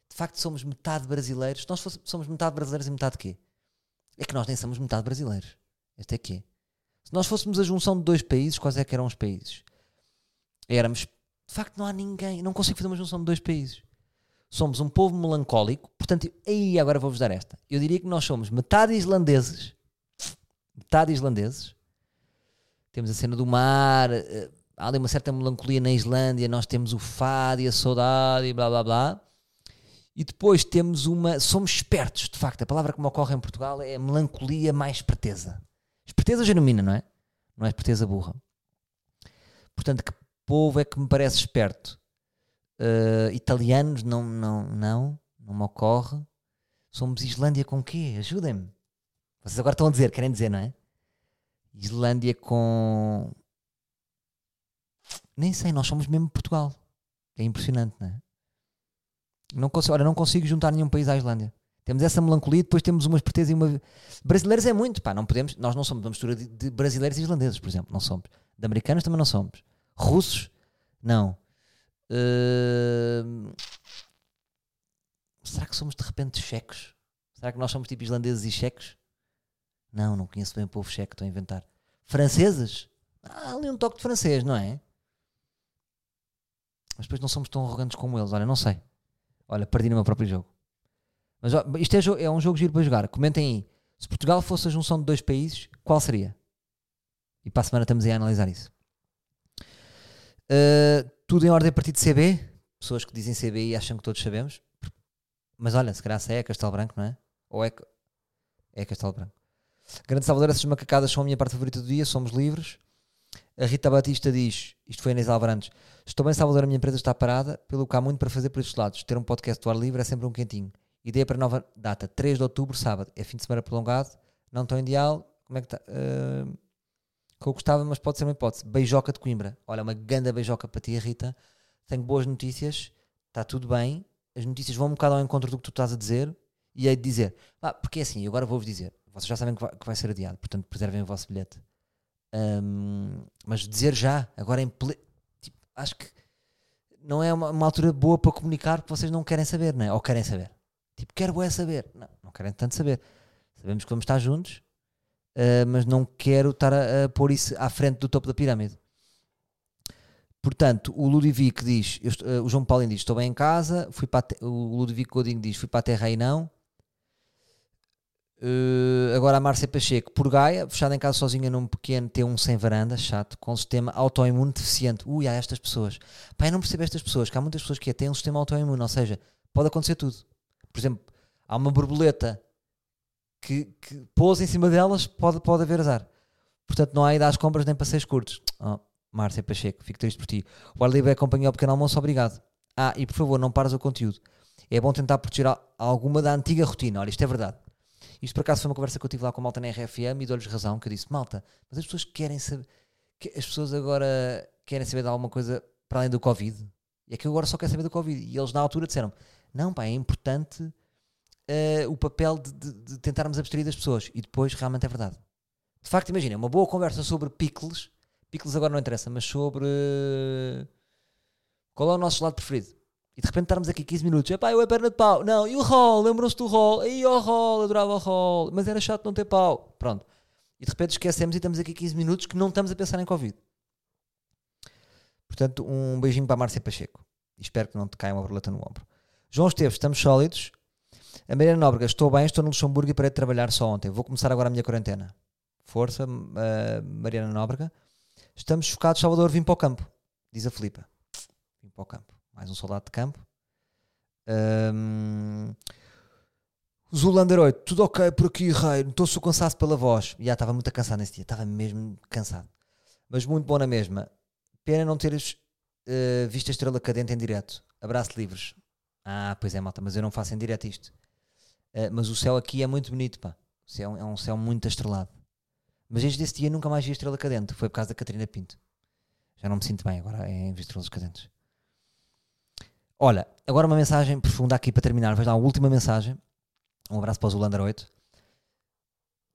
De 0.09 0.17
facto, 0.17 0.41
somos 0.41 0.63
metade 0.63 1.07
brasileiros. 1.07 1.67
Nós 1.67 1.85
somos 2.05 2.27
metade 2.27 2.55
brasileiros 2.55 2.87
e 2.87 2.91
metade 2.91 3.19
quê? 3.19 3.37
É 4.17 4.25
que 4.25 4.33
nós 4.33 4.47
nem 4.47 4.57
somos 4.57 4.79
metade 4.79 5.03
brasileiros. 5.03 5.57
Este 5.99 6.15
é 6.15 6.19
quê? 6.19 6.45
Se 7.05 7.13
nós 7.13 7.27
fôssemos 7.27 7.59
a 7.59 7.63
junção 7.63 7.99
de 7.99 8.05
dois 8.05 8.23
países, 8.23 8.59
quais 8.59 8.77
é 8.77 8.85
que 8.85 8.95
eram 8.95 9.07
os 9.07 9.15
países? 9.15 9.63
Éramos. 10.69 11.01
De 11.01 11.55
facto, 11.55 11.77
não 11.77 11.87
há 11.87 11.93
ninguém. 11.93 12.43
Não 12.43 12.53
consigo 12.53 12.79
fazer 12.79 12.89
uma 12.89 12.97
junção 12.97 13.19
de 13.19 13.25
dois 13.25 13.41
países 13.41 13.86
somos 14.49 14.81
um 14.81 14.89
povo 14.89 15.17
melancólico, 15.17 15.91
portanto, 15.99 16.31
aí 16.47 16.79
agora 16.79 16.99
vou-vos 16.99 17.19
dar 17.19 17.31
esta. 17.31 17.59
Eu 17.69 17.81
diria 17.81 18.01
que 18.01 18.07
nós 18.07 18.25
somos 18.25 18.51
metade 18.51 18.95
islandeses, 18.95 19.75
metade 20.77 21.13
islandeses. 21.13 21.75
Temos 22.93 23.11
a 23.11 23.15
cena 23.15 23.37
do 23.37 23.45
mar, 23.45 24.11
eh, 24.11 24.51
há 24.77 24.89
ali 24.89 24.99
uma 24.99 25.09
certa 25.09 25.33
melancolia 25.33 25.81
na 25.81 25.91
Islândia, 25.91 26.49
nós 26.49 26.67
temos 26.67 26.93
o 26.93 26.99
fado 26.99 27.61
e 27.61 27.69
a 27.69 27.73
saudade 27.73 28.47
e 28.47 28.53
blá 28.53 28.69
blá 28.69 28.85
blá. 28.85 29.21
E 30.15 30.25
depois 30.25 30.65
temos 30.65 31.05
uma. 31.05 31.39
Somos 31.39 31.73
espertos, 31.73 32.31
de 32.31 32.39
facto. 32.39 32.63
A 32.63 32.67
palavra 32.67 32.93
que 32.93 33.01
me 33.01 33.07
ocorre 33.07 33.35
em 33.35 33.41
Portugal 33.41 33.83
é 33.83 33.99
melancolia 33.99 34.73
mais 34.73 34.97
esperteza. 34.97 35.63
Esperteza 36.07 36.43
genuína, 36.43 36.83
não 36.83 36.93
é? 36.95 37.03
Não 37.55 37.67
é 37.67 37.69
esperteza 37.69 38.07
burra. 38.07 38.35
Portanto, 39.75 40.03
que 40.03 40.13
povo 40.47 40.81
é 40.81 40.85
que 40.87 40.99
me 40.99 41.07
parece 41.07 41.37
esperto? 41.37 42.01
Uh, 42.79 43.33
italianos, 43.33 44.03
não, 44.03 44.23
não, 44.23 44.65
não, 44.69 45.21
não 45.39 45.55
me 45.55 45.63
ocorre. 45.63 46.21
Somos 46.91 47.23
Islândia 47.23 47.65
com 47.65 47.83
quê? 47.83 48.17
Ajudem-me. 48.19 48.71
Vocês 49.43 49.59
agora 49.59 49.75
estão 49.75 49.87
a 49.87 49.91
dizer, 49.91 50.11
querem 50.11 50.31
dizer, 50.31 50.49
não 50.49 50.59
é? 50.59 50.75
Islândia 51.75 52.35
com. 52.35 53.31
Nem 55.37 55.53
sei, 55.53 55.73
nós 55.73 55.87
somos 55.87 56.07
mesmo 56.07 56.29
Portugal. 56.29 56.75
É 57.37 57.45
impressionante, 57.45 57.95
não 58.01 58.09
é? 58.09 58.21
Não 59.55 59.69
consigo, 59.69 59.95
olha, 59.95 60.05
não 60.05 60.15
consigo 60.15 60.47
juntar 60.47 60.73
nenhum 60.73 60.89
país 60.89 61.09
à 61.09 61.17
Islândia. 61.17 61.53
Temos 61.85 62.03
essa 62.03 62.21
melancolia, 62.21 62.65
depois 62.65 62.83
temos 62.83 63.07
uma 63.07 63.17
esperteza 63.17 63.53
e 63.53 63.55
uma. 63.55 63.81
Brasileiros 64.25 64.67
é 64.67 64.73
muito, 64.73 65.01
pá, 65.01 65.15
não 65.15 65.25
podemos. 65.25 65.55
Nós 65.57 65.77
não 65.77 65.85
somos 65.85 66.03
uma 66.03 66.11
mistura 66.11 66.35
de, 66.35 66.49
de 66.49 66.71
brasileiros 66.71 67.17
e 67.17 67.23
islandeses, 67.23 67.61
por 67.61 67.69
exemplo, 67.69 67.93
não 67.93 68.01
somos. 68.01 68.25
De 68.59 68.67
americanos 68.67 69.05
também 69.05 69.19
não 69.19 69.25
somos. 69.25 69.63
Russos, 69.95 70.51
não. 71.01 71.37
Uh, 72.11 73.55
será 75.43 75.67
que 75.67 75.77
somos 75.77 75.95
de 75.95 76.05
repente 76.05 76.41
checos? 76.41 76.95
Será 77.33 77.53
que 77.53 77.59
nós 77.59 77.71
somos 77.71 77.89
tipo 77.89 78.03
islandeses 78.03 78.45
e 78.45 78.51
checos? 78.51 78.97
Não, 79.93 80.17
não 80.17 80.27
conheço 80.27 80.55
bem 80.55 80.65
o 80.65 80.69
povo 80.69 80.91
checo, 80.91 81.15
estou 81.15 81.25
a 81.25 81.29
inventar. 81.29 81.65
Franceses? 82.07 82.89
Ah, 83.23 83.55
ali 83.55 83.71
um 83.71 83.77
toque 83.77 83.97
de 83.97 84.03
francês, 84.03 84.45
não 84.45 84.55
é? 84.55 84.81
mas 86.97 87.07
depois 87.07 87.21
não 87.21 87.29
somos 87.29 87.49
tão 87.49 87.65
arrogantes 87.65 87.97
como 87.97 88.19
eles. 88.19 88.33
Olha, 88.33 88.47
não 88.47 88.57
sei. 88.57 88.81
Olha, 89.47 89.67
perdi 89.67 89.89
no 89.89 89.97
meu 89.97 90.05
próprio 90.05 90.27
jogo. 90.27 90.47
Mas 91.41 91.53
ó, 91.53 91.65
isto 91.79 91.95
é, 91.95 92.25
é 92.25 92.31
um 92.31 92.41
jogo 92.41 92.57
giro 92.57 92.73
para 92.73 92.83
jogar. 92.83 93.07
Comentem 93.09 93.47
aí. 93.47 93.69
Se 93.99 94.09
Portugal 94.09 94.41
fosse 94.43 94.69
a 94.69 94.71
junção 94.71 94.99
de 94.99 95.05
dois 95.05 95.21
países, 95.21 95.69
qual 95.85 96.01
seria? 96.01 96.37
E 97.45 97.51
para 97.51 97.61
a 97.61 97.65
semana 97.65 97.85
estamos 97.85 98.05
aí 98.05 98.13
a 98.13 98.17
analisar 98.17 98.49
isso. 98.49 98.71
Uh, 100.51 101.09
tudo 101.27 101.47
em 101.47 101.51
ordem 101.51 101.69
a 101.69 101.73
partir 101.73 101.93
de 101.93 102.01
CB. 102.01 102.41
Pessoas 102.79 103.05
que 103.05 103.13
dizem 103.13 103.35
CB 103.35 103.69
e 103.69 103.77
acham 103.77 103.97
que 103.97 104.03
todos 104.03 104.23
sabemos. 104.23 104.61
Mas 105.59 105.75
olha, 105.75 105.93
se 105.93 106.03
calhar 106.03 106.21
é 106.29 106.43
Castelo 106.43 106.73
Branco, 106.73 106.95
não 106.97 107.05
é? 107.05 107.17
Ou 107.49 107.65
é, 107.65 107.73
é 108.75 108.85
Castelo 108.85 109.13
Branco. 109.13 109.33
Grande 110.07 110.27
Salvador, 110.27 110.51
essas 110.51 110.65
macacadas 110.65 111.11
são 111.11 111.23
a 111.23 111.25
minha 111.25 111.37
parte 111.37 111.53
favorita 111.53 111.81
do 111.81 111.87
dia, 111.87 112.05
somos 112.05 112.33
livres. 112.33 112.79
A 113.57 113.65
Rita 113.65 113.89
Batista 113.89 114.31
diz, 114.31 114.75
isto 114.87 115.03
foi 115.03 115.13
Inês 115.13 115.29
Alvarantes, 115.29 115.71
estou 116.05 116.25
bem 116.25 116.35
Salvador, 116.35 116.65
a 116.65 116.67
minha 116.67 116.77
empresa 116.77 116.97
está 116.97 117.15
parada, 117.15 117.59
pelo 117.69 117.87
que 117.87 117.97
há 117.97 118.01
muito 118.01 118.19
para 118.19 118.29
fazer 118.29 118.51
por 118.51 118.61
estes 118.61 118.77
lados. 118.77 119.03
Ter 119.03 119.17
um 119.17 119.23
podcast 119.23 119.63
do 119.63 119.71
ar 119.71 119.77
livre 119.77 120.01
é 120.01 120.05
sempre 120.05 120.27
um 120.27 120.33
quentinho. 120.33 120.73
Ideia 121.05 121.25
para 121.25 121.39
nova 121.39 121.65
data, 121.75 122.07
3 122.09 122.37
de 122.37 122.43
outubro, 122.43 122.77
sábado. 122.77 123.13
É 123.17 123.25
fim 123.25 123.37
de 123.37 123.45
semana 123.45 123.63
prolongado, 123.63 124.11
não 124.51 124.67
tão 124.67 124.79
ideal. 124.79 125.27
Como 125.45 125.59
é 125.59 125.63
que 125.63 125.67
está? 125.67 125.81
Uh, 125.89 126.59
que 127.41 127.47
eu 127.47 127.53
gostava, 127.53 127.85
mas 127.85 127.99
pode 127.99 128.19
ser 128.19 128.25
uma 128.25 128.33
hipótese. 128.33 128.65
Beijoca 128.65 129.13
de 129.13 129.21
Coimbra. 129.21 129.57
Olha, 129.67 129.83
uma 129.83 129.95
ganda 129.95 130.33
beijoca 130.33 130.67
para 130.67 130.81
ti, 130.81 130.99
Rita. 130.99 131.37
Tenho 131.87 132.03
boas 132.03 132.27
notícias, 132.27 132.93
está 133.29 133.45
tudo 133.45 133.69
bem. 133.69 134.05
As 134.35 134.45
notícias 134.45 134.77
vão 134.77 134.89
um 134.89 134.91
bocado 134.91 135.15
ao 135.15 135.21
encontro 135.21 135.51
do 135.51 135.57
que 135.57 135.65
tu 135.65 135.71
estás 135.71 135.93
a 135.93 135.97
dizer 135.97 136.35
e 136.75 136.89
hei 136.89 136.97
de 136.97 137.03
dizer. 137.03 137.35
Ah, 137.61 137.73
porque 137.73 138.01
é 138.01 138.03
assim, 138.03 138.27
agora 138.27 138.45
vou-vos 138.45 138.67
dizer. 138.67 138.93
Vocês 139.13 139.27
já 139.27 139.37
sabem 139.37 139.55
que 139.55 139.61
vai, 139.63 139.71
que 139.71 139.87
vai 139.87 139.97
ser 139.97 140.11
adiado, 140.11 140.37
portanto 140.37 140.67
preservem 140.69 141.03
o 141.03 141.07
vosso 141.07 141.29
bilhete. 141.29 141.59
Um, 142.35 143.25
mas 143.47 143.61
dizer 143.61 143.95
já, 143.95 144.29
agora 144.37 144.61
em 144.61 144.69
ple... 144.69 144.99
tipo, 145.41 145.57
acho 145.75 145.97
que 145.97 146.07
não 147.01 147.23
é 147.23 147.33
uma, 147.33 147.51
uma, 147.51 147.67
altura 147.67 147.93
boa 147.93 148.19
para 148.19 148.33
comunicar 148.33 148.83
porque 148.83 148.95
vocês 148.95 149.11
não 149.11 149.25
querem 149.25 149.45
saber, 149.45 149.73
não 149.73 149.87
é? 149.87 149.93
Ou 149.93 150.01
querem 150.01 150.23
saber. 150.23 150.51
Tipo, 150.97 151.15
quero 151.15 151.41
é 151.41 151.49
saber. 151.49 151.87
Não, 151.95 152.09
não 152.23 152.31
querem 152.33 152.53
tanto 152.53 152.75
saber. 152.75 153.01
Sabemos 153.57 153.85
que 153.85 153.91
vamos 153.91 154.03
estar 154.03 154.19
juntos, 154.19 154.63
uh, 155.37 155.67
mas 155.67 155.85
não 155.85 156.05
quero 156.05 156.51
estar 156.51 156.73
a, 156.73 157.05
a, 157.05 157.09
pôr 157.09 157.31
isso 157.31 157.55
à 157.59 157.69
frente 157.69 157.99
do 157.99 158.09
topo 158.09 158.27
da 158.27 158.35
pirâmide. 158.35 158.79
Portanto, 160.43 160.95
o 160.97 161.09
Ludovico 161.09 161.65
diz, 161.65 162.01
uh, 162.23 162.43
o 162.43 162.49
João 162.49 162.65
Paulinho 162.65 162.91
diz, 162.91 163.01
estou 163.01 163.17
bem 163.17 163.29
em 163.29 163.35
casa, 163.35 163.89
fui 163.91 164.07
para 164.07 164.27
o 164.41 164.77
Ludovico 164.77 165.15
Godinho 165.15 165.41
diz, 165.41 165.57
fui 165.57 165.69
para 165.69 165.81
a 165.81 165.83
terra 165.83 166.09
e 166.09 166.17
não. 166.17 166.51
Uh, 168.39 169.17
agora 169.17 169.39
a 169.39 169.41
Márcia 169.41 169.67
Pacheco, 169.67 170.13
por 170.13 170.29
Gaia, 170.29 170.69
fechada 170.69 170.95
em 170.95 170.99
casa 170.99 171.19
sozinha 171.19 171.49
num 171.49 171.67
pequeno 171.67 172.09
T1 172.09 172.37
sem 172.37 172.57
varanda, 172.57 172.97
chato, 172.97 173.37
com 173.39 173.57
sistema 173.57 173.91
autoimune 173.93 174.53
deficiente. 174.53 175.09
Ui, 175.09 175.27
há 175.27 175.33
estas 175.33 175.59
pessoas. 175.59 175.99
Pai, 176.37 176.51
não 176.51 176.61
percebo 176.61 176.83
estas 176.83 177.03
pessoas, 177.03 177.31
que 177.31 177.37
há 177.39 177.41
muitas 177.41 177.63
pessoas 177.63 177.79
que 177.79 177.93
têm 177.95 178.11
um 178.11 178.15
sistema 178.15 178.39
autoimune, 178.39 178.81
ou 178.81 178.89
seja, 178.89 179.19
pode 179.53 179.69
acontecer 179.69 179.95
tudo. 179.95 180.15
Por 180.71 180.79
exemplo, 180.79 181.03
há 181.49 181.57
uma 181.57 181.71
borboleta 181.71 182.41
que, 183.47 183.65
que 183.81 183.95
pousa 184.13 184.43
em 184.43 184.47
cima 184.47 184.69
delas, 184.69 185.07
pode, 185.07 185.41
pode 185.41 185.63
haver 185.63 185.79
azar. 185.79 186.05
Portanto, 186.67 186.93
não 186.93 187.05
há 187.05 187.15
ida 187.15 187.29
às 187.29 187.37
compras 187.37 187.65
nem 187.65 187.77
passeios 187.77 188.05
curtos. 188.05 188.43
Oh, 188.59 188.81
Márcia 189.13 189.41
Pacheco, 189.41 189.85
fico 189.85 190.01
triste 190.01 190.19
por 190.19 190.27
ti. 190.27 190.45
O 190.77 190.83
ar 190.83 190.91
livre 190.91 191.11
é 191.11 191.13
acompanhar 191.13 191.51
o 191.51 191.53
pequeno 191.53 191.71
almoço, 191.71 191.97
obrigado. 191.97 192.43
Ah, 192.77 192.93
e 192.97 193.07
por 193.07 193.15
favor, 193.15 193.39
não 193.39 193.53
pares 193.53 193.73
o 193.73 193.79
conteúdo. 193.79 194.19
É 194.69 194.81
bom 194.81 194.93
tentar 194.93 195.19
proteger 195.19 195.47
alguma 195.79 196.21
da 196.21 196.35
antiga 196.35 196.65
rotina. 196.65 196.99
Olha, 196.99 197.09
isto 197.09 197.23
é 197.23 197.27
verdade. 197.27 197.57
Isto 198.21 198.35
por 198.35 198.41
acaso 198.41 198.63
foi 198.63 198.69
uma 198.69 198.75
conversa 198.75 198.99
que 198.99 199.07
eu 199.07 199.09
tive 199.09 199.23
lá 199.23 199.31
com 199.31 199.41
a 199.41 199.45
malta 199.45 199.61
na 199.61 199.71
RFM 199.71 200.23
e 200.23 200.27
dou-lhes 200.27 200.47
razão, 200.47 200.81
que 200.81 200.89
eu 200.89 200.93
disse, 200.93 201.07
malta, 201.09 201.45
mas 201.71 201.79
as 201.79 201.85
pessoas 201.85 202.05
querem 202.05 202.41
saber, 202.41 202.67
que 203.21 203.29
as 203.29 203.47
pessoas 203.47 203.73
agora 203.73 204.07
querem 204.65 204.85
saber 204.85 205.03
de 205.03 205.09
alguma 205.09 205.29
coisa 205.29 205.63
para 205.89 206.01
além 206.01 206.11
do 206.11 206.19
Covid. 206.19 206.69
E 207.07 207.15
é 207.15 207.17
que 207.17 207.29
eu 207.29 207.31
agora 207.31 207.47
só 207.47 207.57
quero 207.57 207.71
saber 207.71 207.85
do 207.85 207.91
Covid. 207.91 208.21
E 208.21 208.37
eles 208.37 208.53
na 208.53 208.61
altura 208.61 208.89
disseram, 208.89 209.13
não 209.55 209.73
pá, 209.73 209.85
é 209.85 209.91
importante 209.91 210.69
uh, 211.51 211.91
o 211.91 211.97
papel 211.97 212.39
de, 212.39 212.53
de, 212.53 212.73
de, 212.73 212.99
tentarmos 212.99 213.39
abstrair 213.39 213.65
das 213.65 213.77
pessoas. 213.77 214.11
E 214.15 214.21
depois 214.21 214.55
realmente 214.55 214.87
é 214.87 214.89
verdade. 214.89 215.17
De 215.83 215.89
facto, 215.89 216.09
imagina, 216.09 216.37
uma 216.37 216.49
boa 216.49 216.67
conversa 216.67 217.03
sobre 217.03 217.31
pickles, 217.31 217.91
pickles 218.31 218.57
agora 218.57 218.73
não 218.73 218.81
interessa, 218.81 219.09
mas 219.09 219.25
sobre 219.25 219.65
uh, 219.65 220.67
qual 221.75 221.91
é 221.91 221.95
o 221.95 221.99
nosso 221.99 222.23
lado 222.25 222.35
preferido. 222.35 222.75
E 223.17 223.21
de 223.21 223.27
repente 223.27 223.45
estarmos 223.45 223.69
aqui 223.69 223.83
15 223.83 224.05
minutos, 224.05 224.31
epá, 224.31 224.53
eu 224.53 224.61
é 224.61 224.67
perna 224.67 224.91
de 224.91 224.97
pau. 224.97 225.25
Não, 225.25 225.47
e 225.49 225.57
o 225.57 225.63
roll, 225.63 226.03
lembram-se 226.03 226.37
do 226.37 226.47
roll? 226.47 226.83
Aí 226.83 227.05
o 227.07 227.19
roll, 227.19 227.63
adorava 227.63 227.95
o 227.95 227.99
roll, 227.99 228.51
mas 228.53 228.69
era 228.69 228.81
chato 228.81 229.07
não 229.07 229.15
ter 229.15 229.25
pau. 229.25 229.75
Pronto. 229.79 230.05
E 230.61 230.67
de 230.67 230.71
repente 230.71 230.91
esquecemos 230.91 231.35
e 231.35 231.39
estamos 231.39 231.59
aqui 231.59 231.73
15 231.73 231.97
minutos 231.97 232.27
que 232.27 232.37
não 232.37 232.49
estamos 232.49 232.71
a 232.71 232.77
pensar 232.77 233.01
em 233.01 233.07
Covid. 233.07 233.35
Portanto, 235.27 235.67
um 235.67 236.01
beijinho 236.01 236.27
para 236.27 236.35
a 236.35 236.37
Márcia 236.37 236.61
Pacheco. 236.61 237.05
E 237.39 237.43
espero 237.43 237.69
que 237.69 237.77
não 237.77 237.87
te 237.87 237.97
caia 237.97 238.15
uma 238.15 238.21
borboleta 238.21 238.51
no 238.51 238.59
ombro. 238.59 238.87
João 239.31 239.49
Esteves, 239.49 239.75
estamos 239.75 239.99
sólidos. 239.99 240.53
A 241.29 241.37
Mariana 241.37 241.59
Nóbrega, 241.59 241.87
estou 241.87 242.11
bem, 242.11 242.25
estou 242.25 242.43
no 242.43 242.51
Luxemburgo 242.51 242.91
e 242.91 242.95
parei 242.95 243.11
de 243.11 243.15
trabalhar 243.15 243.51
só 243.51 243.69
ontem. 243.69 243.91
Vou 243.91 244.05
começar 244.05 244.31
agora 244.33 244.49
a 244.49 244.51
minha 244.51 244.63
quarentena. 244.63 245.15
Força, 245.65 246.05
uh, 246.05 246.83
Mariana 246.85 247.33
Nóbrega. 247.33 247.73
Estamos 248.35 248.67
chocados, 248.67 249.01
Salvador, 249.01 249.31
vim 249.31 249.43
para 249.43 249.53
o 249.53 249.57
campo. 249.57 249.87
Diz 250.33 250.47
a 250.47 250.51
Filipa. 250.51 250.87
Vim 251.63 251.71
para 251.71 251.83
o 251.83 251.87
campo 251.87 252.17
mais 252.37 252.51
um 252.51 252.55
soldado 252.55 252.85
de 252.85 252.91
campo. 252.91 253.19
Um, 254.29 255.55
Zulander 256.95 257.39
8, 257.39 257.61
tudo 257.65 257.83
ok 257.85 258.13
por 258.13 258.27
aqui, 258.27 258.53
rei. 258.53 258.83
Estou-se 258.83 259.19
cansaço 259.19 259.57
pela 259.57 259.77
voz. 259.77 260.15
Já 260.21 260.35
estava 260.35 260.53
muito 260.53 260.71
cansado 260.71 260.99
nesse 260.99 261.15
dia, 261.15 261.23
estava 261.23 261.47
mesmo 261.47 261.99
cansado. 262.11 262.49
Mas 263.09 263.25
muito 263.25 263.47
bom 263.47 263.59
na 263.59 263.67
mesma. 263.67 264.11
Pena 264.65 264.85
não 264.85 264.97
teres 264.97 265.37
uh, 265.89 266.29
visto 266.29 266.49
a 266.49 266.53
estrela 266.53 266.79
cadente 266.79 267.13
em 267.13 267.17
direto. 267.17 267.65
Abraço 267.81 268.11
livres. 268.17 268.55
Ah, 269.05 269.37
pois 269.41 269.55
é, 269.55 269.61
malta, 269.61 269.81
mas 269.81 269.97
eu 269.97 270.03
não 270.03 270.11
faço 270.11 270.35
em 270.35 270.39
direto 270.39 270.67
isto. 270.67 270.93
Uh, 271.77 271.93
mas 271.93 272.09
o 272.09 272.17
céu 272.17 272.39
aqui 272.39 272.63
é 272.63 272.67
muito 272.67 272.91
bonito, 272.91 273.21
pá. 273.21 273.37
O 273.67 273.71
céu 273.71 273.97
é 273.99 274.03
um 274.03 274.17
céu 274.17 274.35
muito 274.35 274.67
estrelado. 274.67 275.11
Mas 275.91 276.03
desde 276.03 276.23
esse 276.23 276.35
dia 276.35 276.49
nunca 276.49 276.71
mais 276.71 276.85
vi 276.87 276.93
estrela 276.93 277.19
cadente. 277.19 277.53
Foi 277.53 277.69
por 277.69 277.75
causa 277.75 277.89
da 277.89 277.95
Catarina 277.95 278.27
Pinto. 278.27 278.59
Já 279.37 279.49
não 279.49 279.57
me 279.57 279.65
sinto 279.65 279.85
bem 279.85 279.99
agora 279.99 280.27
em 280.29 280.55
ver 280.55 280.63
estrelas 280.63 280.89
cadentes. 280.89 281.29
Olha, 282.99 283.27
agora 283.47 283.67
uma 283.67 283.77
mensagem 283.77 284.19
profunda 284.19 284.57
aqui 284.57 284.73
para 284.73 284.81
terminar. 284.81 285.15
Vais 285.15 285.27
dar 285.27 285.33
a 285.33 285.37
última 285.37 285.69
mensagem. 285.69 286.17
Um 286.91 286.97
abraço 286.97 287.21
para 287.21 287.27
o 287.27 287.31
Zulander 287.31 287.61
8. 287.61 287.87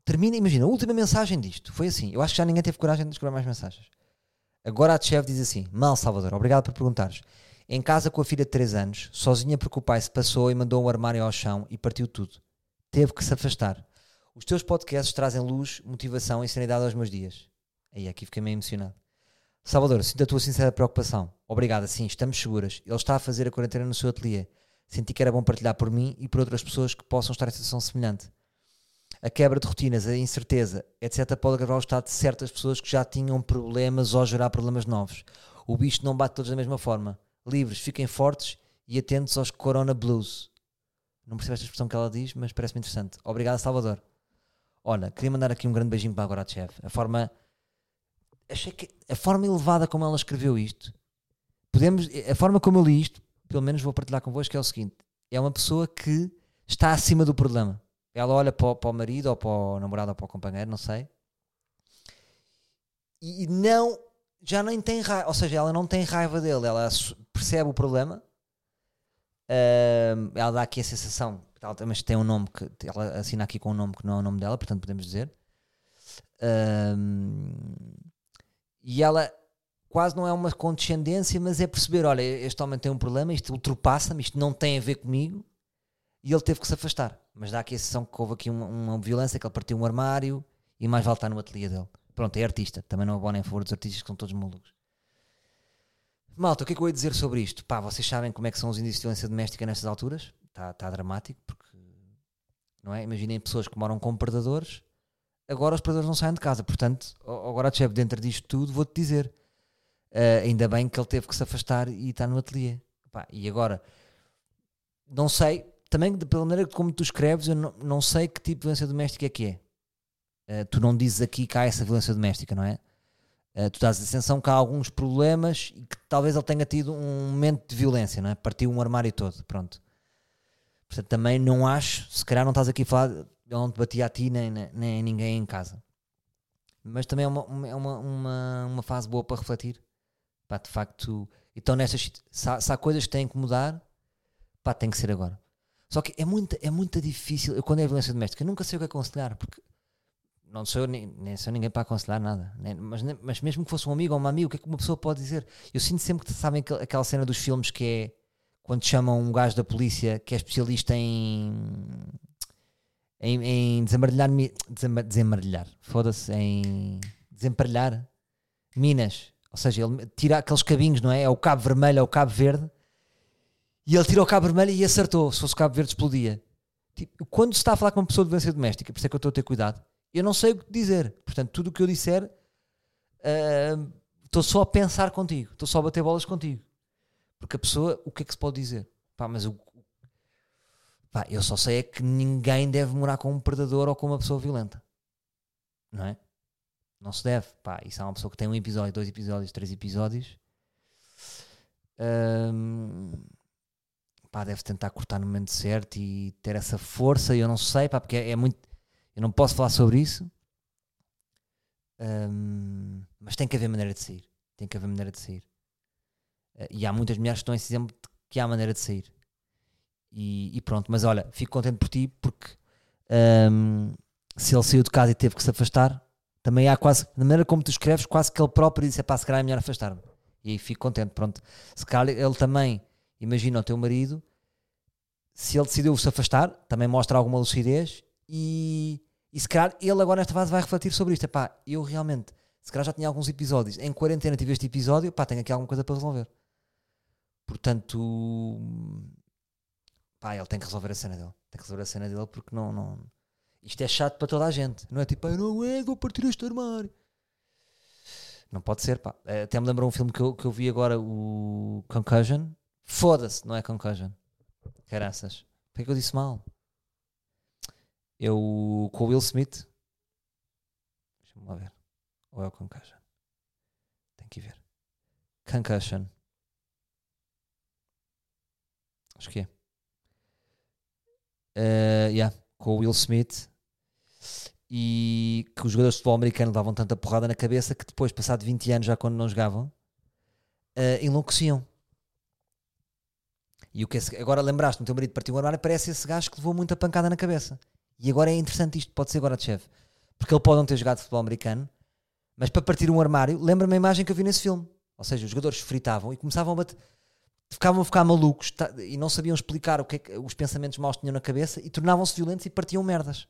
Termina, 0.03 0.35
imagina, 0.35 0.65
a 0.65 0.67
última 0.67 0.93
mensagem 0.93 1.39
disto. 1.39 1.71
Foi 1.71 1.87
assim. 1.87 2.11
Eu 2.11 2.23
acho 2.23 2.33
que 2.33 2.39
já 2.39 2.45
ninguém 2.45 2.63
teve 2.63 2.77
coragem 2.79 3.05
de 3.05 3.11
escrever 3.11 3.31
mais 3.31 3.45
mensagens. 3.45 3.85
Agora 4.63 4.95
a 4.95 4.99
Tchev 4.99 5.25
diz 5.25 5.39
assim: 5.39 5.67
Mal, 5.71 5.95
Salvador, 5.95 6.33
obrigado 6.33 6.65
por 6.65 6.73
perguntares. 6.73 7.21
Em 7.73 7.81
casa 7.81 8.11
com 8.11 8.19
a 8.19 8.25
filha 8.25 8.43
de 8.43 8.51
3 8.51 8.73
anos, 8.73 9.09
sozinha 9.13 9.57
porque 9.57 9.79
o 9.79 9.81
pai 9.81 10.01
se 10.01 10.11
passou 10.11 10.51
e 10.51 10.53
mandou 10.53 10.83
um 10.83 10.89
armário 10.89 11.23
ao 11.23 11.31
chão 11.31 11.65
e 11.69 11.77
partiu 11.77 12.05
tudo. 12.05 12.35
Teve 12.91 13.13
que 13.13 13.23
se 13.23 13.33
afastar. 13.33 13.81
Os 14.35 14.43
teus 14.43 14.61
podcasts 14.61 15.13
trazem 15.13 15.39
luz, 15.39 15.81
motivação 15.85 16.43
e 16.43 16.49
serenidade 16.49 16.83
aos 16.83 16.93
meus 16.93 17.09
dias. 17.09 17.47
Aí 17.95 18.09
aqui 18.09 18.25
fiquei 18.25 18.43
meio 18.43 18.55
emocionado. 18.55 18.93
Salvador, 19.63 20.03
sinto 20.03 20.21
a 20.21 20.25
tua 20.25 20.41
sincera 20.41 20.69
preocupação. 20.69 21.31
Obrigada, 21.47 21.87
sim, 21.87 22.05
estamos 22.05 22.37
seguras. 22.37 22.81
Ele 22.85 22.93
está 22.93 23.15
a 23.15 23.19
fazer 23.19 23.47
a 23.47 23.51
quarentena 23.51 23.85
no 23.85 23.93
seu 23.93 24.09
ateliê. 24.09 24.47
Senti 24.85 25.13
que 25.13 25.23
era 25.23 25.31
bom 25.31 25.41
partilhar 25.41 25.75
por 25.75 25.89
mim 25.89 26.13
e 26.19 26.27
por 26.27 26.41
outras 26.41 26.61
pessoas 26.61 26.93
que 26.93 27.05
possam 27.05 27.31
estar 27.31 27.47
em 27.47 27.51
situação 27.51 27.79
semelhante. 27.79 28.29
A 29.21 29.29
quebra 29.29 29.61
de 29.61 29.67
rotinas, 29.67 30.07
a 30.07 30.17
incerteza, 30.17 30.83
etc., 30.99 31.37
pode 31.37 31.53
agravar 31.53 31.77
o 31.77 31.79
estado 31.79 32.03
de 32.03 32.11
certas 32.11 32.51
pessoas 32.51 32.81
que 32.81 32.91
já 32.91 33.05
tinham 33.05 33.41
problemas 33.41 34.13
ou 34.13 34.25
gerar 34.25 34.49
problemas 34.49 34.85
novos. 34.85 35.23
O 35.65 35.77
bicho 35.77 36.03
não 36.03 36.17
bate 36.17 36.35
todos 36.35 36.51
da 36.51 36.57
mesma 36.57 36.77
forma. 36.77 37.17
Livres, 37.45 37.79
fiquem 37.79 38.07
fortes 38.07 38.57
e 38.87 38.97
atentos 38.97 39.37
aos 39.37 39.51
Corona 39.51 39.93
Blues. 39.93 40.51
Não 41.25 41.37
percebo 41.37 41.53
esta 41.53 41.65
expressão 41.65 41.87
que 41.87 41.95
ela 41.95 42.09
diz, 42.09 42.33
mas 42.33 42.51
parece-me 42.51 42.79
interessante. 42.79 43.17
Obrigado, 43.23 43.57
Salvador. 43.59 44.01
Olha, 44.83 45.11
queria 45.11 45.31
mandar 45.31 45.51
aqui 45.51 45.67
um 45.67 45.71
grande 45.71 45.89
beijinho 45.89 46.13
para 46.13 46.23
a 46.23 46.27
Goratchev. 46.27 46.71
A 46.83 46.89
forma 46.89 47.31
achei 48.49 48.71
que 48.71 48.89
a 49.09 49.15
forma 49.15 49.45
elevada 49.45 49.87
como 49.87 50.03
ela 50.03 50.15
escreveu 50.15 50.57
isto, 50.57 50.93
podemos, 51.71 52.07
a 52.29 52.35
forma 52.35 52.59
como 52.59 52.79
eu 52.79 52.83
li 52.83 52.99
isto, 52.99 53.21
pelo 53.47 53.61
menos 53.61 53.81
vou 53.81 53.93
partilhar 53.93 54.21
convosco, 54.21 54.55
é 54.55 54.59
o 54.59 54.63
seguinte: 54.63 54.95
é 55.29 55.39
uma 55.39 55.51
pessoa 55.51 55.87
que 55.87 56.29
está 56.67 56.91
acima 56.91 57.23
do 57.23 57.33
problema. 57.33 57.81
Ela 58.13 58.33
olha 58.33 58.51
para 58.51 58.67
o, 58.67 58.75
para 58.75 58.89
o 58.89 58.93
marido, 58.93 59.27
ou 59.27 59.35
para 59.35 59.49
o 59.49 59.79
namorado, 59.79 60.09
ou 60.09 60.15
para 60.15 60.25
o 60.25 60.27
companheiro, 60.27 60.69
não 60.69 60.77
sei, 60.77 61.07
e 63.21 63.47
não, 63.47 63.97
já 64.41 64.63
nem 64.63 64.81
tem 64.81 64.99
raiva, 64.99 65.27
ou 65.27 65.33
seja, 65.33 65.57
ela 65.57 65.71
não 65.71 65.87
tem 65.87 66.03
raiva 66.03 66.41
dele, 66.41 66.67
ela 66.67 66.89
percebe 67.41 67.69
o 67.69 67.73
problema, 67.73 68.21
uh, 69.49 70.31
ela 70.35 70.51
dá 70.51 70.61
aqui 70.61 70.79
a 70.79 70.83
sensação, 70.83 71.41
mas 71.87 72.03
tem 72.03 72.15
um 72.15 72.23
nome 72.23 72.47
que 72.47 72.87
ela 72.87 73.17
assina 73.17 73.43
aqui 73.43 73.57
com 73.57 73.71
um 73.71 73.73
nome 73.73 73.93
que 73.93 74.05
não 74.05 74.17
é 74.17 74.19
o 74.19 74.21
nome 74.21 74.39
dela, 74.39 74.57
portanto 74.57 74.81
podemos 74.81 75.05
dizer. 75.05 75.31
E 78.83 79.03
ela 79.03 79.31
quase 79.89 80.15
não 80.15 80.27
é 80.27 80.33
uma 80.33 80.51
condescendência, 80.51 81.39
mas 81.39 81.59
é 81.59 81.67
perceber: 81.67 82.05
olha, 82.05 82.21
este 82.21 82.61
homem 82.61 82.79
tem 82.79 82.91
um 82.91 82.97
problema, 82.97 83.33
isto 83.33 83.51
ultrapassa-me, 83.51 84.21
isto 84.21 84.39
não 84.39 84.53
tem 84.53 84.77
a 84.77 84.81
ver 84.81 84.95
comigo, 84.95 85.45
e 86.23 86.31
ele 86.31 86.41
teve 86.41 86.59
que 86.59 86.67
se 86.67 86.73
afastar. 86.73 87.19
Mas 87.33 87.51
dá 87.51 87.59
aqui 87.59 87.75
a 87.75 87.79
sensação 87.79 88.05
que 88.05 88.21
houve 88.21 88.33
aqui 88.33 88.49
uma, 88.49 88.65
uma 88.65 88.97
violência, 88.99 89.39
que 89.39 89.45
ele 89.45 89.53
partiu 89.53 89.77
um 89.77 89.85
armário 89.85 90.43
e 90.79 90.87
mais 90.87 91.05
vale 91.05 91.17
estar 91.17 91.29
no 91.29 91.39
ateliê 91.39 91.69
dele. 91.69 91.87
Pronto, 92.15 92.37
é 92.37 92.43
artista, 92.43 92.83
também 92.87 93.05
não 93.05 93.19
nem 93.31 93.41
a 93.41 93.43
favor 93.43 93.63
dos 93.63 93.71
artistas 93.71 94.01
que 94.01 94.07
são 94.07 94.15
todos 94.15 94.33
malucos. 94.33 94.73
Malta, 96.35 96.63
o 96.63 96.67
que 96.67 96.73
é 96.73 96.75
que 96.75 96.81
eu 96.81 96.87
ia 96.87 96.93
dizer 96.93 97.13
sobre 97.13 97.41
isto? 97.41 97.63
Pá, 97.65 97.79
vocês 97.79 98.07
sabem 98.07 98.31
como 98.31 98.47
é 98.47 98.51
que 98.51 98.59
são 98.59 98.69
os 98.69 98.77
índices 98.77 98.97
de 98.97 99.03
violência 99.03 99.27
doméstica 99.27 99.65
nestas 99.65 99.85
alturas? 99.85 100.33
Está 100.47 100.73
tá 100.73 100.89
dramático, 100.89 101.39
porque 101.45 101.77
não 102.83 102.93
é? 102.93 103.03
Imaginem 103.03 103.39
pessoas 103.39 103.67
que 103.67 103.77
moram 103.77 103.99
com 103.99 104.15
predadores, 104.15 104.81
agora 105.47 105.75
os 105.75 105.81
predadores 105.81 106.07
não 106.07 106.15
saem 106.15 106.33
de 106.33 106.39
casa. 106.39 106.63
Portanto, 106.63 107.13
agora, 107.21 107.71
chefe, 107.71 107.93
dentro 107.93 108.19
disto 108.19 108.47
tudo, 108.47 108.71
vou-te 108.71 108.93
dizer. 108.95 109.31
Uh, 110.11 110.43
ainda 110.43 110.67
bem 110.67 110.89
que 110.89 110.99
ele 110.99 111.07
teve 111.07 111.25
que 111.25 111.35
se 111.35 111.41
afastar 111.41 111.87
e 111.87 112.09
está 112.09 112.27
no 112.27 112.37
ateliê. 112.37 112.79
Pá, 113.11 113.25
e 113.31 113.47
agora, 113.47 113.81
não 115.07 115.29
sei, 115.29 115.65
também 115.89 116.17
pela 116.17 116.45
maneira 116.45 116.69
como 116.69 116.91
tu 116.91 117.03
escreves, 117.03 117.47
eu 117.47 117.55
não, 117.55 117.73
não 117.81 118.01
sei 118.01 118.27
que 118.27 118.41
tipo 118.41 118.61
de 118.61 118.65
violência 118.65 118.87
doméstica 118.87 119.25
é 119.25 119.29
que 119.29 119.45
é. 119.45 120.61
Uh, 120.61 120.65
tu 120.65 120.81
não 120.81 120.95
dizes 120.95 121.21
aqui 121.21 121.47
que 121.47 121.57
há 121.57 121.65
essa 121.65 121.85
violência 121.85 122.13
doméstica, 122.13 122.55
não 122.55 122.63
é? 122.63 122.77
Uh, 123.53 123.69
tu 123.69 123.79
dás 123.79 123.97
a 123.97 124.05
sensação 124.05 124.39
que 124.39 124.49
há 124.49 124.53
alguns 124.53 124.89
problemas 124.89 125.73
e 125.75 125.85
que 125.85 125.97
talvez 126.07 126.35
ele 126.35 126.43
tenha 126.43 126.65
tido 126.65 126.93
um 126.93 127.31
momento 127.31 127.67
de 127.67 127.75
violência, 127.75 128.21
não 128.21 128.29
é? 128.29 128.35
Partiu 128.35 128.71
um 128.71 128.79
armário 128.79 129.11
todo, 129.11 129.43
pronto. 129.43 129.81
Portanto, 130.87 131.07
também 131.07 131.37
não 131.37 131.67
acho, 131.67 132.09
se 132.09 132.25
calhar 132.25 132.45
não 132.45 132.51
estás 132.51 132.69
aqui 132.69 132.83
a 132.83 132.85
falar, 132.85 133.09
ele 133.11 133.27
não 133.49 133.71
te 133.71 133.77
batia 133.77 134.05
a 134.05 134.09
ti 134.09 134.29
nem, 134.29 134.51
nem 134.51 135.03
ninguém 135.03 135.37
em 135.37 135.45
casa. 135.45 135.83
Mas 136.83 137.05
também 137.05 137.25
é 137.25 137.27
uma, 137.27 137.67
é 137.67 137.75
uma, 137.75 137.97
uma, 137.99 138.65
uma 138.65 138.83
fase 138.83 139.07
boa 139.07 139.23
para 139.23 139.37
refletir. 139.37 139.81
Pá, 140.47 140.57
de 140.57 140.69
facto, 140.69 141.29
então 141.55 141.75
nestas, 141.75 142.11
se 142.31 142.49
há, 142.49 142.59
se 142.59 142.71
há 142.71 142.77
coisas 142.77 143.05
que 143.05 143.09
têm 143.09 143.27
que 143.27 143.37
mudar, 143.37 143.81
pá, 144.63 144.73
tem 144.73 144.89
que 144.89 144.97
ser 144.97 145.11
agora. 145.11 145.39
Só 145.89 146.01
que 146.01 146.13
é 146.17 146.25
muito, 146.25 146.57
é 146.61 146.71
muito 146.71 147.01
difícil. 147.01 147.55
Eu, 147.55 147.63
quando 147.63 147.79
é 147.79 147.85
violência 147.85 148.13
doméstica, 148.13 148.43
eu 148.43 148.47
nunca 148.47 148.63
sei 148.63 148.77
o 148.77 148.79
que 148.79 148.85
aconselhar, 148.85 149.35
porque 149.35 149.60
não 150.51 150.65
sou 150.65 150.85
nem, 150.85 151.07
nem 151.17 151.37
sou 151.37 151.51
ninguém 151.53 151.69
para 151.69 151.81
aconselhar 151.83 152.19
nada. 152.19 152.53
Nem, 152.59 152.75
mas, 152.75 153.01
mas 153.21 153.41
mesmo 153.41 153.63
que 153.63 153.71
fosse 153.71 153.87
um 153.87 153.93
amigo 153.93 154.13
ou 154.13 154.19
uma 154.19 154.29
amiga, 154.29 154.47
o 154.47 154.49
que 154.49 154.57
é 154.57 154.59
que 154.59 154.67
uma 154.67 154.77
pessoa 154.77 154.97
pode 154.97 155.21
dizer? 155.21 155.47
Eu 155.73 155.79
sinto 155.79 156.01
sempre 156.01 156.25
que 156.25 156.33
sabem 156.33 156.63
aquela 156.81 157.03
cena 157.03 157.25
dos 157.25 157.37
filmes 157.37 157.71
que 157.71 157.83
é 157.83 158.11
quando 158.61 158.85
chamam 158.85 159.19
um 159.19 159.31
gajo 159.31 159.55
da 159.55 159.63
polícia 159.63 160.19
que 160.19 160.33
é 160.33 160.37
especialista 160.37 160.93
em 160.95 161.53
em, 163.19 163.43
em 163.43 163.83
desembaralhar 163.83 164.29
desembaralhar, 165.07 165.67
foda-se, 165.81 166.33
em 166.33 166.99
desemparelhar 167.29 168.05
minas. 168.75 169.31
Ou 169.51 169.57
seja, 169.57 169.83
ele 169.83 170.05
tira 170.15 170.37
aqueles 170.39 170.63
cabinhos, 170.63 171.01
não 171.01 171.11
é? 171.11 171.23
É 171.23 171.29
o 171.29 171.37
cabo 171.37 171.61
vermelho, 171.61 171.99
é 171.99 172.01
o 172.01 172.07
cabo 172.07 172.31
verde. 172.31 172.69
E 173.85 173.95
ele 173.95 174.05
tira 174.05 174.21
o 174.21 174.25
cabo 174.25 174.47
vermelho 174.47 174.71
e 174.71 174.83
acertou. 174.83 175.31
Se 175.31 175.39
fosse 175.39 175.53
o 175.53 175.57
cabo 175.57 175.75
verde, 175.75 175.91
explodia. 175.91 176.41
Tipo, 176.95 177.25
quando 177.25 177.53
se 177.53 177.59
está 177.59 177.73
a 177.73 177.75
falar 177.75 177.91
com 177.91 177.99
uma 177.99 178.05
pessoa 178.05 178.25
de 178.25 178.29
violência 178.29 178.53
doméstica, 178.53 178.91
por 178.91 178.97
isso 178.99 179.07
é 179.07 179.09
que 179.09 179.15
eu 179.15 179.17
estou 179.17 179.29
a 179.29 179.33
ter 179.33 179.43
cuidado, 179.43 179.81
eu 180.13 180.23
não 180.23 180.33
sei 180.33 180.51
o 180.51 180.57
que 180.57 180.71
dizer. 180.71 181.11
Portanto, 181.25 181.49
tudo 181.51 181.67
o 181.67 181.71
que 181.71 181.81
eu 181.81 181.87
disser, 181.87 182.23
uh, 182.23 183.93
estou 184.25 184.43
só 184.43 184.61
a 184.61 184.65
pensar 184.65 185.11
contigo. 185.11 185.51
Estou 185.51 185.67
só 185.67 185.79
a 185.79 185.83
bater 185.83 186.03
bolas 186.03 186.25
contigo. 186.25 186.63
Porque 187.39 187.55
a 187.55 187.59
pessoa, 187.59 188.01
o 188.05 188.11
que 188.11 188.23
é 188.23 188.25
que 188.25 188.33
se 188.33 188.37
pode 188.37 188.59
dizer? 188.61 188.87
Pá, 189.17 189.27
mas 189.27 189.45
eu, 189.45 189.59
pá, 191.11 191.25
eu 191.29 191.41
só 191.41 191.57
sei 191.57 191.79
é 191.79 191.83
que 191.83 192.03
ninguém 192.03 192.69
deve 192.69 192.93
morar 192.95 193.17
com 193.17 193.31
um 193.31 193.39
predador 193.39 193.87
ou 193.87 193.95
com 193.95 194.07
uma 194.07 194.19
pessoa 194.19 194.39
violenta. 194.39 194.81
Não 195.91 196.05
é? 196.05 196.17
Não 196.99 197.11
se 197.11 197.23
deve. 197.23 197.47
Pá, 197.63 197.81
isso 197.83 198.01
é 198.01 198.05
uma 198.05 198.13
pessoa 198.13 198.29
que 198.29 198.37
tem 198.37 198.47
um 198.47 198.55
episódio, 198.55 198.93
dois 198.93 199.09
episódios, 199.09 199.51
três 199.51 199.71
episódios. 199.71 200.37
Hum, 201.99 203.11
pá, 204.31 204.43
deve 204.43 204.63
tentar 204.63 204.89
cortar 204.91 205.19
no 205.19 205.25
momento 205.25 205.51
certo 205.51 205.97
e 205.97 206.31
ter 206.41 206.55
essa 206.55 206.77
força. 206.77 207.35
Eu 207.35 207.47
não 207.47 207.57
sei, 207.57 207.89
pá, 207.89 207.99
porque 207.99 208.15
é, 208.15 208.29
é 208.31 208.35
muito. 208.35 208.57
Eu 209.15 209.21
não 209.21 209.31
posso 209.31 209.55
falar 209.55 209.69
sobre 209.69 209.99
isso. 209.99 210.29
Hum, 211.99 213.03
mas 213.19 213.35
tem 213.35 213.47
que 213.47 213.55
haver 213.55 213.67
maneira 213.67 213.93
de 213.93 213.99
sair. 213.99 214.23
Tem 214.57 214.67
que 214.67 214.77
haver 214.77 214.87
maneira 214.87 215.11
de 215.11 215.19
sair. 215.19 215.43
Eh, 216.55 216.67
e 216.71 216.85
há 216.85 216.93
muitas 216.93 217.17
mulheres 217.17 217.39
que 217.39 217.43
estão 217.43 217.55
esse 217.55 217.71
exemplo 217.71 217.95
de 217.95 218.09
que 218.29 218.39
há 218.39 218.47
maneira 218.47 218.73
de 218.73 218.79
sair. 218.79 219.11
E, 220.11 220.55
e 220.55 220.61
pronto, 220.61 220.91
mas 220.91 221.03
olha, 221.03 221.27
fico 221.31 221.51
contente 221.51 221.77
por 221.77 221.87
ti 221.87 222.07
porque 222.07 222.55
um, 223.49 223.93
se 224.35 224.55
ele 224.55 224.63
saiu 224.63 224.83
de 224.83 224.89
casa 224.89 225.11
e 225.11 225.15
teve 225.15 225.35
que 225.35 225.43
se 225.43 225.49
afastar, 225.49 226.03
também 226.43 226.67
há 226.67 226.75
quase, 226.75 227.05
na 227.15 227.23
maneira 227.23 227.45
como 227.45 227.63
tu 227.63 227.69
escreves, 227.71 228.05
quase 228.05 228.31
que 228.31 228.41
ele 228.41 228.49
próprio 228.49 228.87
disse: 228.87 229.01
pá, 229.03 229.17
se 229.17 229.25
calhar 229.25 229.39
é 229.39 229.43
melhor 229.43 229.59
afastar-me. 229.59 230.01
E 230.43 230.51
aí 230.51 230.57
fico 230.57 230.81
contente, 230.81 231.11
pronto. 231.11 231.41
Se 231.75 231.85
calhar 231.85 232.09
ele 232.09 232.35
também, 232.35 232.81
imagina 233.19 233.59
o 233.59 233.63
teu 233.63 233.77
marido, 233.77 234.21
se 235.33 235.57
ele 235.57 235.65
decidiu 235.65 235.95
se 235.95 236.07
afastar, 236.07 236.49
também 236.67 236.87
mostra 236.87 237.17
alguma 237.17 237.37
lucidez 237.37 238.03
e, 238.33 239.03
e 239.33 239.39
se 239.41 239.49
calhar 239.49 239.75
ele 239.81 240.01
agora 240.01 240.21
nesta 240.21 240.33
fase 240.33 240.49
vai 240.49 240.61
refletir 240.61 240.93
sobre 240.93 241.13
isto. 241.13 241.27
Pá, 241.27 241.53
eu 241.67 241.83
realmente, 241.83 242.33
se 242.61 242.71
calhar 242.71 242.85
já 242.85 242.93
tinha 242.93 243.09
alguns 243.09 243.27
episódios, 243.27 243.77
em 243.77 243.91
quarentena 243.91 244.37
tive 244.37 244.53
este 244.53 244.67
episódio, 244.67 245.11
pá, 245.11 245.25
tenho 245.25 245.41
aqui 245.41 245.51
alguma 245.51 245.67
coisa 245.67 245.83
para 245.83 245.95
resolver. 245.95 246.25
Portanto, 247.45 248.61
pá, 250.17 250.37
ele 250.37 250.45
tem 250.47 250.57
que 250.57 250.65
resolver 250.65 250.91
a 250.91 250.95
cena 250.95 251.17
dele. 251.17 251.33
Tem 251.49 251.57
que 251.57 251.63
resolver 251.63 251.83
a 251.83 251.85
cena 251.85 252.07
dele 252.07 252.25
porque 252.25 252.55
não, 252.55 252.71
não. 252.71 253.05
Isto 253.61 253.81
é 253.81 253.87
chato 253.87 254.17
para 254.17 254.27
toda 254.29 254.45
a 254.45 254.51
gente. 254.51 254.87
Não 254.89 255.01
é 255.01 255.05
tipo, 255.05 255.27
eu 255.27 255.37
não 255.37 255.63
é, 255.65 255.83
vou 255.83 255.97
partir 255.97 256.23
este 256.23 256.45
armário. 256.45 256.89
Não 258.49 258.61
pode 258.61 258.81
ser, 258.81 258.97
pá. 258.99 259.13
Eh, 259.25 259.43
até 259.43 259.59
me 259.59 259.67
lembrou 259.67 259.89
um 259.89 259.91
filme 259.91 260.11
que 260.11 260.21
eu, 260.21 260.33
que 260.33 260.45
eu 260.45 260.51
vi 260.51 260.69
agora, 260.69 260.97
o 260.97 261.83
Concussion. 261.89 262.49
Foda-se, 262.85 263.45
não 263.45 263.55
é 263.55 263.61
Concussion. 263.61 264.09
Caraças. 264.87 265.45
Por 265.73 265.83
que 265.83 265.91
eu 265.91 265.95
disse 265.95 266.15
mal? 266.15 266.43
Eu 268.21 268.87
com 268.93 269.05
o 269.05 269.07
Will 269.07 269.17
Smith. 269.17 269.67
Deixa-me 271.23 271.43
lá 271.47 271.55
ver. 271.55 271.73
Ou 272.31 272.43
é 272.43 272.47
o 272.47 272.51
Concussion? 272.51 272.99
Tem 274.15 274.27
que 274.27 274.39
ver. 274.39 274.55
Concussion. 275.51 276.05
Acho 279.15 279.27
que 279.27 279.39
é. 279.39 279.47
Uh, 281.57 282.11
yeah, 282.11 282.35
com 282.59 282.75
o 282.75 282.77
Will 282.77 282.91
Smith. 282.91 283.49
E 284.69 285.51
que 285.55 285.65
os 285.65 285.71
jogadores 285.71 285.95
de 285.95 286.01
futebol 286.01 286.13
americano 286.13 286.51
davam 286.51 286.75
tanta 286.75 286.95
porrada 286.95 287.27
na 287.27 287.33
cabeça 287.33 287.73
que 287.73 287.83
depois, 287.83 288.11
passado 288.11 288.45
20 288.45 288.71
anos, 288.71 288.85
já 288.85 288.95
quando 288.95 289.15
não 289.15 289.27
jogavam, 289.27 289.63
uh, 290.77 291.03
enlouqueciam. 291.03 291.67
E 293.73 293.83
o 293.83 293.87
que 293.87 293.97
esse, 293.97 294.15
agora 294.17 294.41
lembraste, 294.41 294.83
o 294.83 294.85
teu 294.85 294.93
marido 294.93 295.11
partiu 295.11 295.33
um 295.33 295.37
armário, 295.37 295.57
parece 295.57 295.89
esse 295.89 296.07
gajo 296.07 296.29
que 296.29 296.37
levou 296.37 296.53
muita 296.53 296.75
pancada 296.75 297.09
na 297.09 297.17
cabeça. 297.17 297.59
E 298.01 298.09
agora 298.09 298.31
é 298.31 298.35
interessante 298.35 298.79
isto, 298.79 298.91
pode 298.93 299.11
ser 299.11 299.19
agora 299.19 299.37
de 299.37 299.43
chefe. 299.43 299.67
Porque 300.17 300.33
ele 300.33 300.41
pode 300.41 300.57
não 300.57 300.65
ter 300.65 300.75
jogado 300.75 300.97
futebol 300.97 301.19
americano, 301.19 301.69
mas 302.35 302.49
para 302.49 302.61
partir 302.61 302.89
um 302.89 302.99
armário, 302.99 303.39
lembra-me 303.39 303.73
a 303.73 303.77
imagem 303.77 304.03
que 304.03 304.11
eu 304.11 304.15
vi 304.15 304.23
nesse 304.23 304.41
filme. 304.41 304.67
Ou 304.97 305.03
seja, 305.03 305.25
os 305.25 305.29
jogadores 305.31 305.59
fritavam 305.59 306.11
e 306.11 306.17
começavam 306.17 306.53
a 306.53 306.55
bater 306.55 306.77
ficavam 307.51 307.81
a 307.81 307.85
ficar 307.85 308.03
malucos 308.03 308.49
tá, 308.51 308.71
e 308.77 308.97
não 308.97 309.09
sabiam 309.09 309.35
explicar 309.35 309.81
o 309.81 309.85
que, 309.85 309.97
é 309.97 309.99
que 309.99 310.17
os 310.17 310.33
pensamentos 310.33 310.77
maus 310.77 310.97
tinham 310.97 311.13
na 311.13 311.19
cabeça 311.19 311.59
e 311.59 311.69
tornavam-se 311.69 312.15
violentos 312.15 312.45
e 312.45 312.49
partiam 312.49 312.81
merdas. 312.81 313.27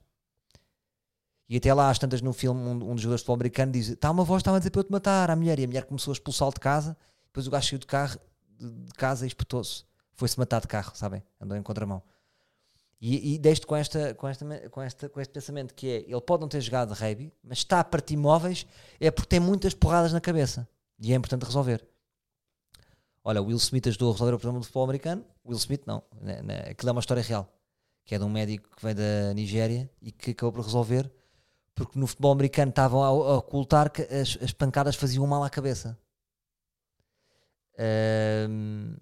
E 1.49 1.57
até 1.57 1.73
lá, 1.73 1.89
às 1.89 1.99
tantas 1.99 2.21
no 2.21 2.31
filme, 2.31 2.61
um, 2.61 2.91
um 2.91 2.95
dos 2.95 3.01
jogadores 3.01 3.21
de 3.21 3.25
futebol 3.25 3.35
americano 3.35 3.71
diz: 3.73 3.89
Está 3.89 4.09
uma 4.09 4.23
voz, 4.23 4.39
estava 4.39 4.55
a 4.55 4.59
dizer 4.59 4.69
para 4.69 4.79
eu 4.79 4.83
te 4.85 4.91
matar 4.91 5.29
a 5.29 5.35
mulher. 5.35 5.59
E 5.59 5.65
a 5.65 5.67
mulher 5.67 5.83
começou 5.83 6.11
a 6.11 6.13
expulsá-lo 6.13 6.53
de 6.53 6.61
casa. 6.61 6.95
Depois 7.25 7.45
o 7.45 7.51
gajo 7.51 7.67
saiu 7.67 7.79
de, 7.79 7.85
carro, 7.85 8.19
de, 8.57 8.69
de 8.69 8.93
casa 8.93 9.25
e 9.25 9.27
espetou-se. 9.27 9.83
Foi-se 10.13 10.39
matar 10.39 10.61
de 10.61 10.67
carro, 10.67 10.93
sabem? 10.95 11.21
Andou 11.41 11.57
em 11.57 11.63
contramão. 11.63 12.01
E, 13.01 13.33
e 13.33 13.39
deixo 13.39 13.65
com, 13.65 13.75
esta, 13.75 14.13
com, 14.13 14.27
esta, 14.27 14.69
com, 14.69 14.81
esta, 14.81 15.09
com 15.09 15.19
este 15.19 15.33
pensamento 15.33 15.73
que 15.73 15.89
é: 15.89 15.95
ele 16.07 16.21
pode 16.21 16.41
não 16.41 16.47
ter 16.47 16.61
jogado 16.61 16.93
rugby, 16.93 17.33
mas 17.43 17.57
está 17.57 17.79
a 17.79 17.83
partir 17.83 18.15
móveis 18.15 18.65
é 18.99 19.09
porque 19.09 19.29
tem 19.29 19.39
muitas 19.39 19.73
porradas 19.73 20.13
na 20.13 20.21
cabeça. 20.21 20.67
E 20.99 21.11
é 21.11 21.15
importante 21.15 21.43
resolver. 21.43 21.83
Olha, 23.23 23.41
Will 23.41 23.57
Smith 23.57 23.87
ajudou 23.87 24.09
a 24.09 24.13
resolver 24.13 24.33
o 24.33 24.39
problema 24.39 24.59
do 24.59 24.65
futebol 24.65 24.83
americano. 24.83 25.25
Will 25.43 25.57
Smith 25.57 25.81
não. 25.87 26.03
Né, 26.21 26.41
né, 26.43 26.59
aquilo 26.69 26.89
é 26.89 26.91
uma 26.91 26.99
história 27.01 27.23
real. 27.23 27.51
Que 28.05 28.15
é 28.15 28.19
de 28.19 28.23
um 28.23 28.29
médico 28.29 28.69
que 28.75 28.83
vem 28.83 28.93
da 28.93 29.33
Nigéria 29.33 29.89
e 30.01 30.11
que 30.11 30.31
acabou 30.31 30.53
por 30.53 30.65
resolver 30.65 31.11
porque 31.73 31.97
no 31.97 32.05
futebol 32.05 32.31
americano 32.31 32.69
estavam 32.69 33.03
a, 33.03 33.07
a 33.07 33.37
ocultar 33.37 33.89
que 33.91 34.01
as, 34.03 34.37
as, 34.41 34.51
pancadas 34.51 34.95
faziam 34.95 35.25
mal 35.25 35.43
à 35.43 35.49
cabeça. 35.49 35.97
Um, 38.49 38.95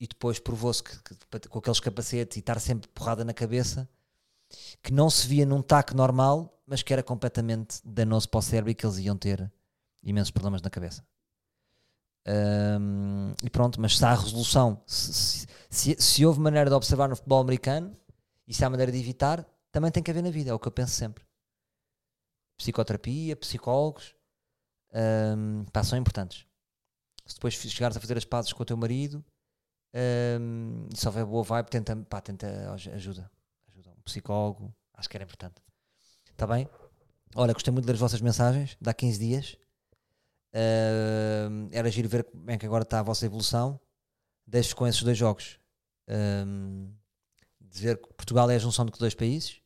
e 0.00 0.06
depois 0.06 0.38
provou-se 0.38 0.82
que, 0.82 0.96
que, 1.02 1.48
com 1.48 1.58
aqueles 1.58 1.78
capacetes 1.78 2.38
e 2.38 2.40
estar 2.40 2.58
sempre 2.58 2.88
porrada 2.88 3.22
na 3.22 3.34
cabeça 3.34 3.86
que 4.82 4.92
não 4.92 5.10
se 5.10 5.28
via 5.28 5.44
num 5.44 5.62
taco 5.62 5.94
normal, 5.94 6.58
mas 6.66 6.82
que 6.82 6.92
era 6.92 7.02
completamente 7.02 7.80
danoso 7.84 8.28
para 8.28 8.38
o 8.38 8.42
cérebro 8.42 8.70
e 8.70 8.74
que 8.74 8.84
eles 8.84 8.98
iam 8.98 9.16
ter 9.16 9.52
imensos 10.02 10.30
problemas 10.30 10.62
na 10.62 10.70
cabeça. 10.70 11.06
Um, 12.26 13.34
e 13.42 13.50
pronto, 13.50 13.80
mas 13.80 13.96
se 13.96 14.04
há 14.04 14.14
resolução, 14.14 14.82
se, 14.86 15.46
se, 15.68 15.96
se, 15.98 16.26
houve 16.26 16.40
maneira 16.40 16.68
de 16.68 16.76
observar 16.76 17.08
no 17.08 17.16
futebol 17.16 17.40
americano 17.40 17.96
e 18.46 18.54
se 18.54 18.64
há 18.64 18.70
maneira 18.70 18.90
de 18.90 18.98
evitar, 18.98 19.46
também 19.70 19.90
tem 19.90 20.02
que 20.02 20.10
haver 20.10 20.22
na 20.22 20.30
vida, 20.30 20.50
é 20.50 20.54
o 20.54 20.58
que 20.58 20.68
eu 20.68 20.72
penso 20.72 20.94
sempre. 20.94 21.24
Psicoterapia, 22.56 23.36
psicólogos, 23.36 24.14
um, 25.36 25.64
pá, 25.72 25.84
são 25.84 25.98
importantes. 25.98 26.46
Se 27.24 27.34
depois 27.34 27.54
chegares 27.54 27.96
a 27.96 28.00
fazer 28.00 28.18
as 28.18 28.24
pazes 28.24 28.52
com 28.52 28.62
o 28.62 28.66
teu 28.66 28.76
marido 28.76 29.24
um, 29.92 30.86
e 30.92 30.96
se 30.96 31.06
houver 31.06 31.24
boa 31.24 31.42
vibe, 31.42 31.68
tenta, 31.68 31.96
pá, 31.96 32.20
tenta 32.20 32.72
ajuda. 32.72 33.30
ajuda. 33.68 33.90
Um 33.98 34.02
psicólogo, 34.02 34.74
acho 34.94 35.08
que 35.08 35.16
era 35.16 35.24
importante. 35.24 35.56
Está 36.30 36.46
bem? 36.46 36.68
Olha, 37.34 37.52
gostei 37.52 37.72
muito 37.72 37.84
de 37.84 37.88
ler 37.88 37.94
as 37.94 38.00
vossas 38.00 38.20
mensagens, 38.20 38.76
dá 38.80 38.94
15 38.94 39.18
dias. 39.18 39.56
Uh, 40.52 41.68
era 41.70 41.90
giro 41.90 42.08
ver 42.08 42.24
como 42.24 42.50
é 42.50 42.58
que 42.58 42.66
agora 42.66 42.82
está 42.82 43.00
a 43.00 43.02
vossa 43.02 43.26
evolução. 43.26 43.80
Deixo 44.46 44.74
com 44.74 44.86
esses 44.86 45.02
dois 45.02 45.16
jogos. 45.16 45.58
Um, 46.08 46.92
de 47.60 47.80
ver 47.80 47.98
que 47.98 48.12
Portugal 48.14 48.50
é 48.50 48.56
a 48.56 48.58
junção 48.58 48.84
de 48.84 48.92
dois 48.98 49.14
países. 49.14 49.60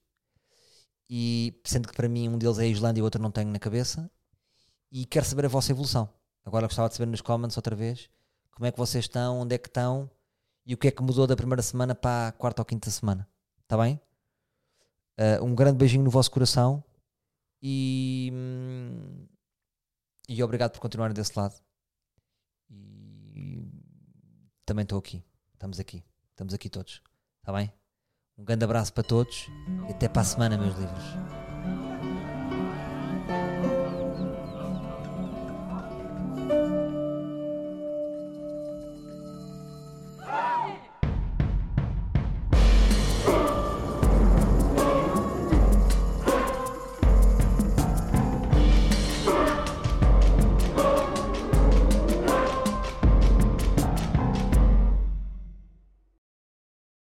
E 1.08 1.60
sendo 1.64 1.88
que 1.88 1.94
para 1.94 2.08
mim 2.08 2.28
um 2.28 2.38
deles 2.38 2.58
é 2.58 2.62
a 2.64 2.66
Islândia 2.66 3.00
e 3.00 3.02
o 3.02 3.04
outro 3.04 3.22
não 3.22 3.30
tenho 3.30 3.50
na 3.50 3.58
cabeça. 3.58 4.10
E 4.90 5.06
quero 5.06 5.24
saber 5.24 5.46
a 5.46 5.48
vossa 5.48 5.72
evolução. 5.72 6.08
Agora 6.44 6.66
gostava 6.66 6.88
de 6.88 6.96
saber 6.96 7.10
nos 7.10 7.20
comments 7.20 7.56
outra 7.56 7.74
vez 7.74 8.10
como 8.54 8.66
é 8.66 8.72
que 8.72 8.78
vocês 8.78 9.04
estão, 9.04 9.40
onde 9.40 9.54
é 9.54 9.58
que 9.58 9.68
estão 9.68 10.10
e 10.64 10.74
o 10.74 10.78
que 10.78 10.88
é 10.88 10.90
que 10.90 11.02
mudou 11.02 11.26
da 11.26 11.36
primeira 11.36 11.62
semana 11.62 11.94
para 11.94 12.28
a 12.28 12.32
quarta 12.32 12.62
ou 12.62 12.66
quinta 12.66 12.90
semana. 12.90 13.28
Está 13.62 13.76
bem? 13.76 14.00
Uh, 15.18 15.44
um 15.44 15.54
grande 15.54 15.78
beijinho 15.78 16.04
no 16.04 16.10
vosso 16.10 16.30
coração 16.30 16.82
e, 17.62 18.30
hum, 18.32 19.26
e 20.28 20.42
obrigado 20.42 20.72
por 20.72 20.80
continuarem 20.80 21.14
desse 21.14 21.38
lado. 21.38 21.54
E 22.70 23.62
também 24.64 24.82
estou 24.84 24.98
aqui. 24.98 25.24
Estamos 25.52 25.78
aqui. 25.78 26.04
Estamos 26.30 26.54
aqui 26.54 26.68
todos. 26.68 27.02
Está 27.40 27.52
bem? 27.52 27.72
Um 28.36 28.44
grande 28.44 28.64
abraço 28.64 28.92
para 28.92 29.04
todos 29.04 29.46
e 29.88 29.92
até 29.92 30.08
para 30.08 30.22
a 30.22 30.24
semana, 30.24 30.58
meus 30.58 30.76
livros. 30.76 31.43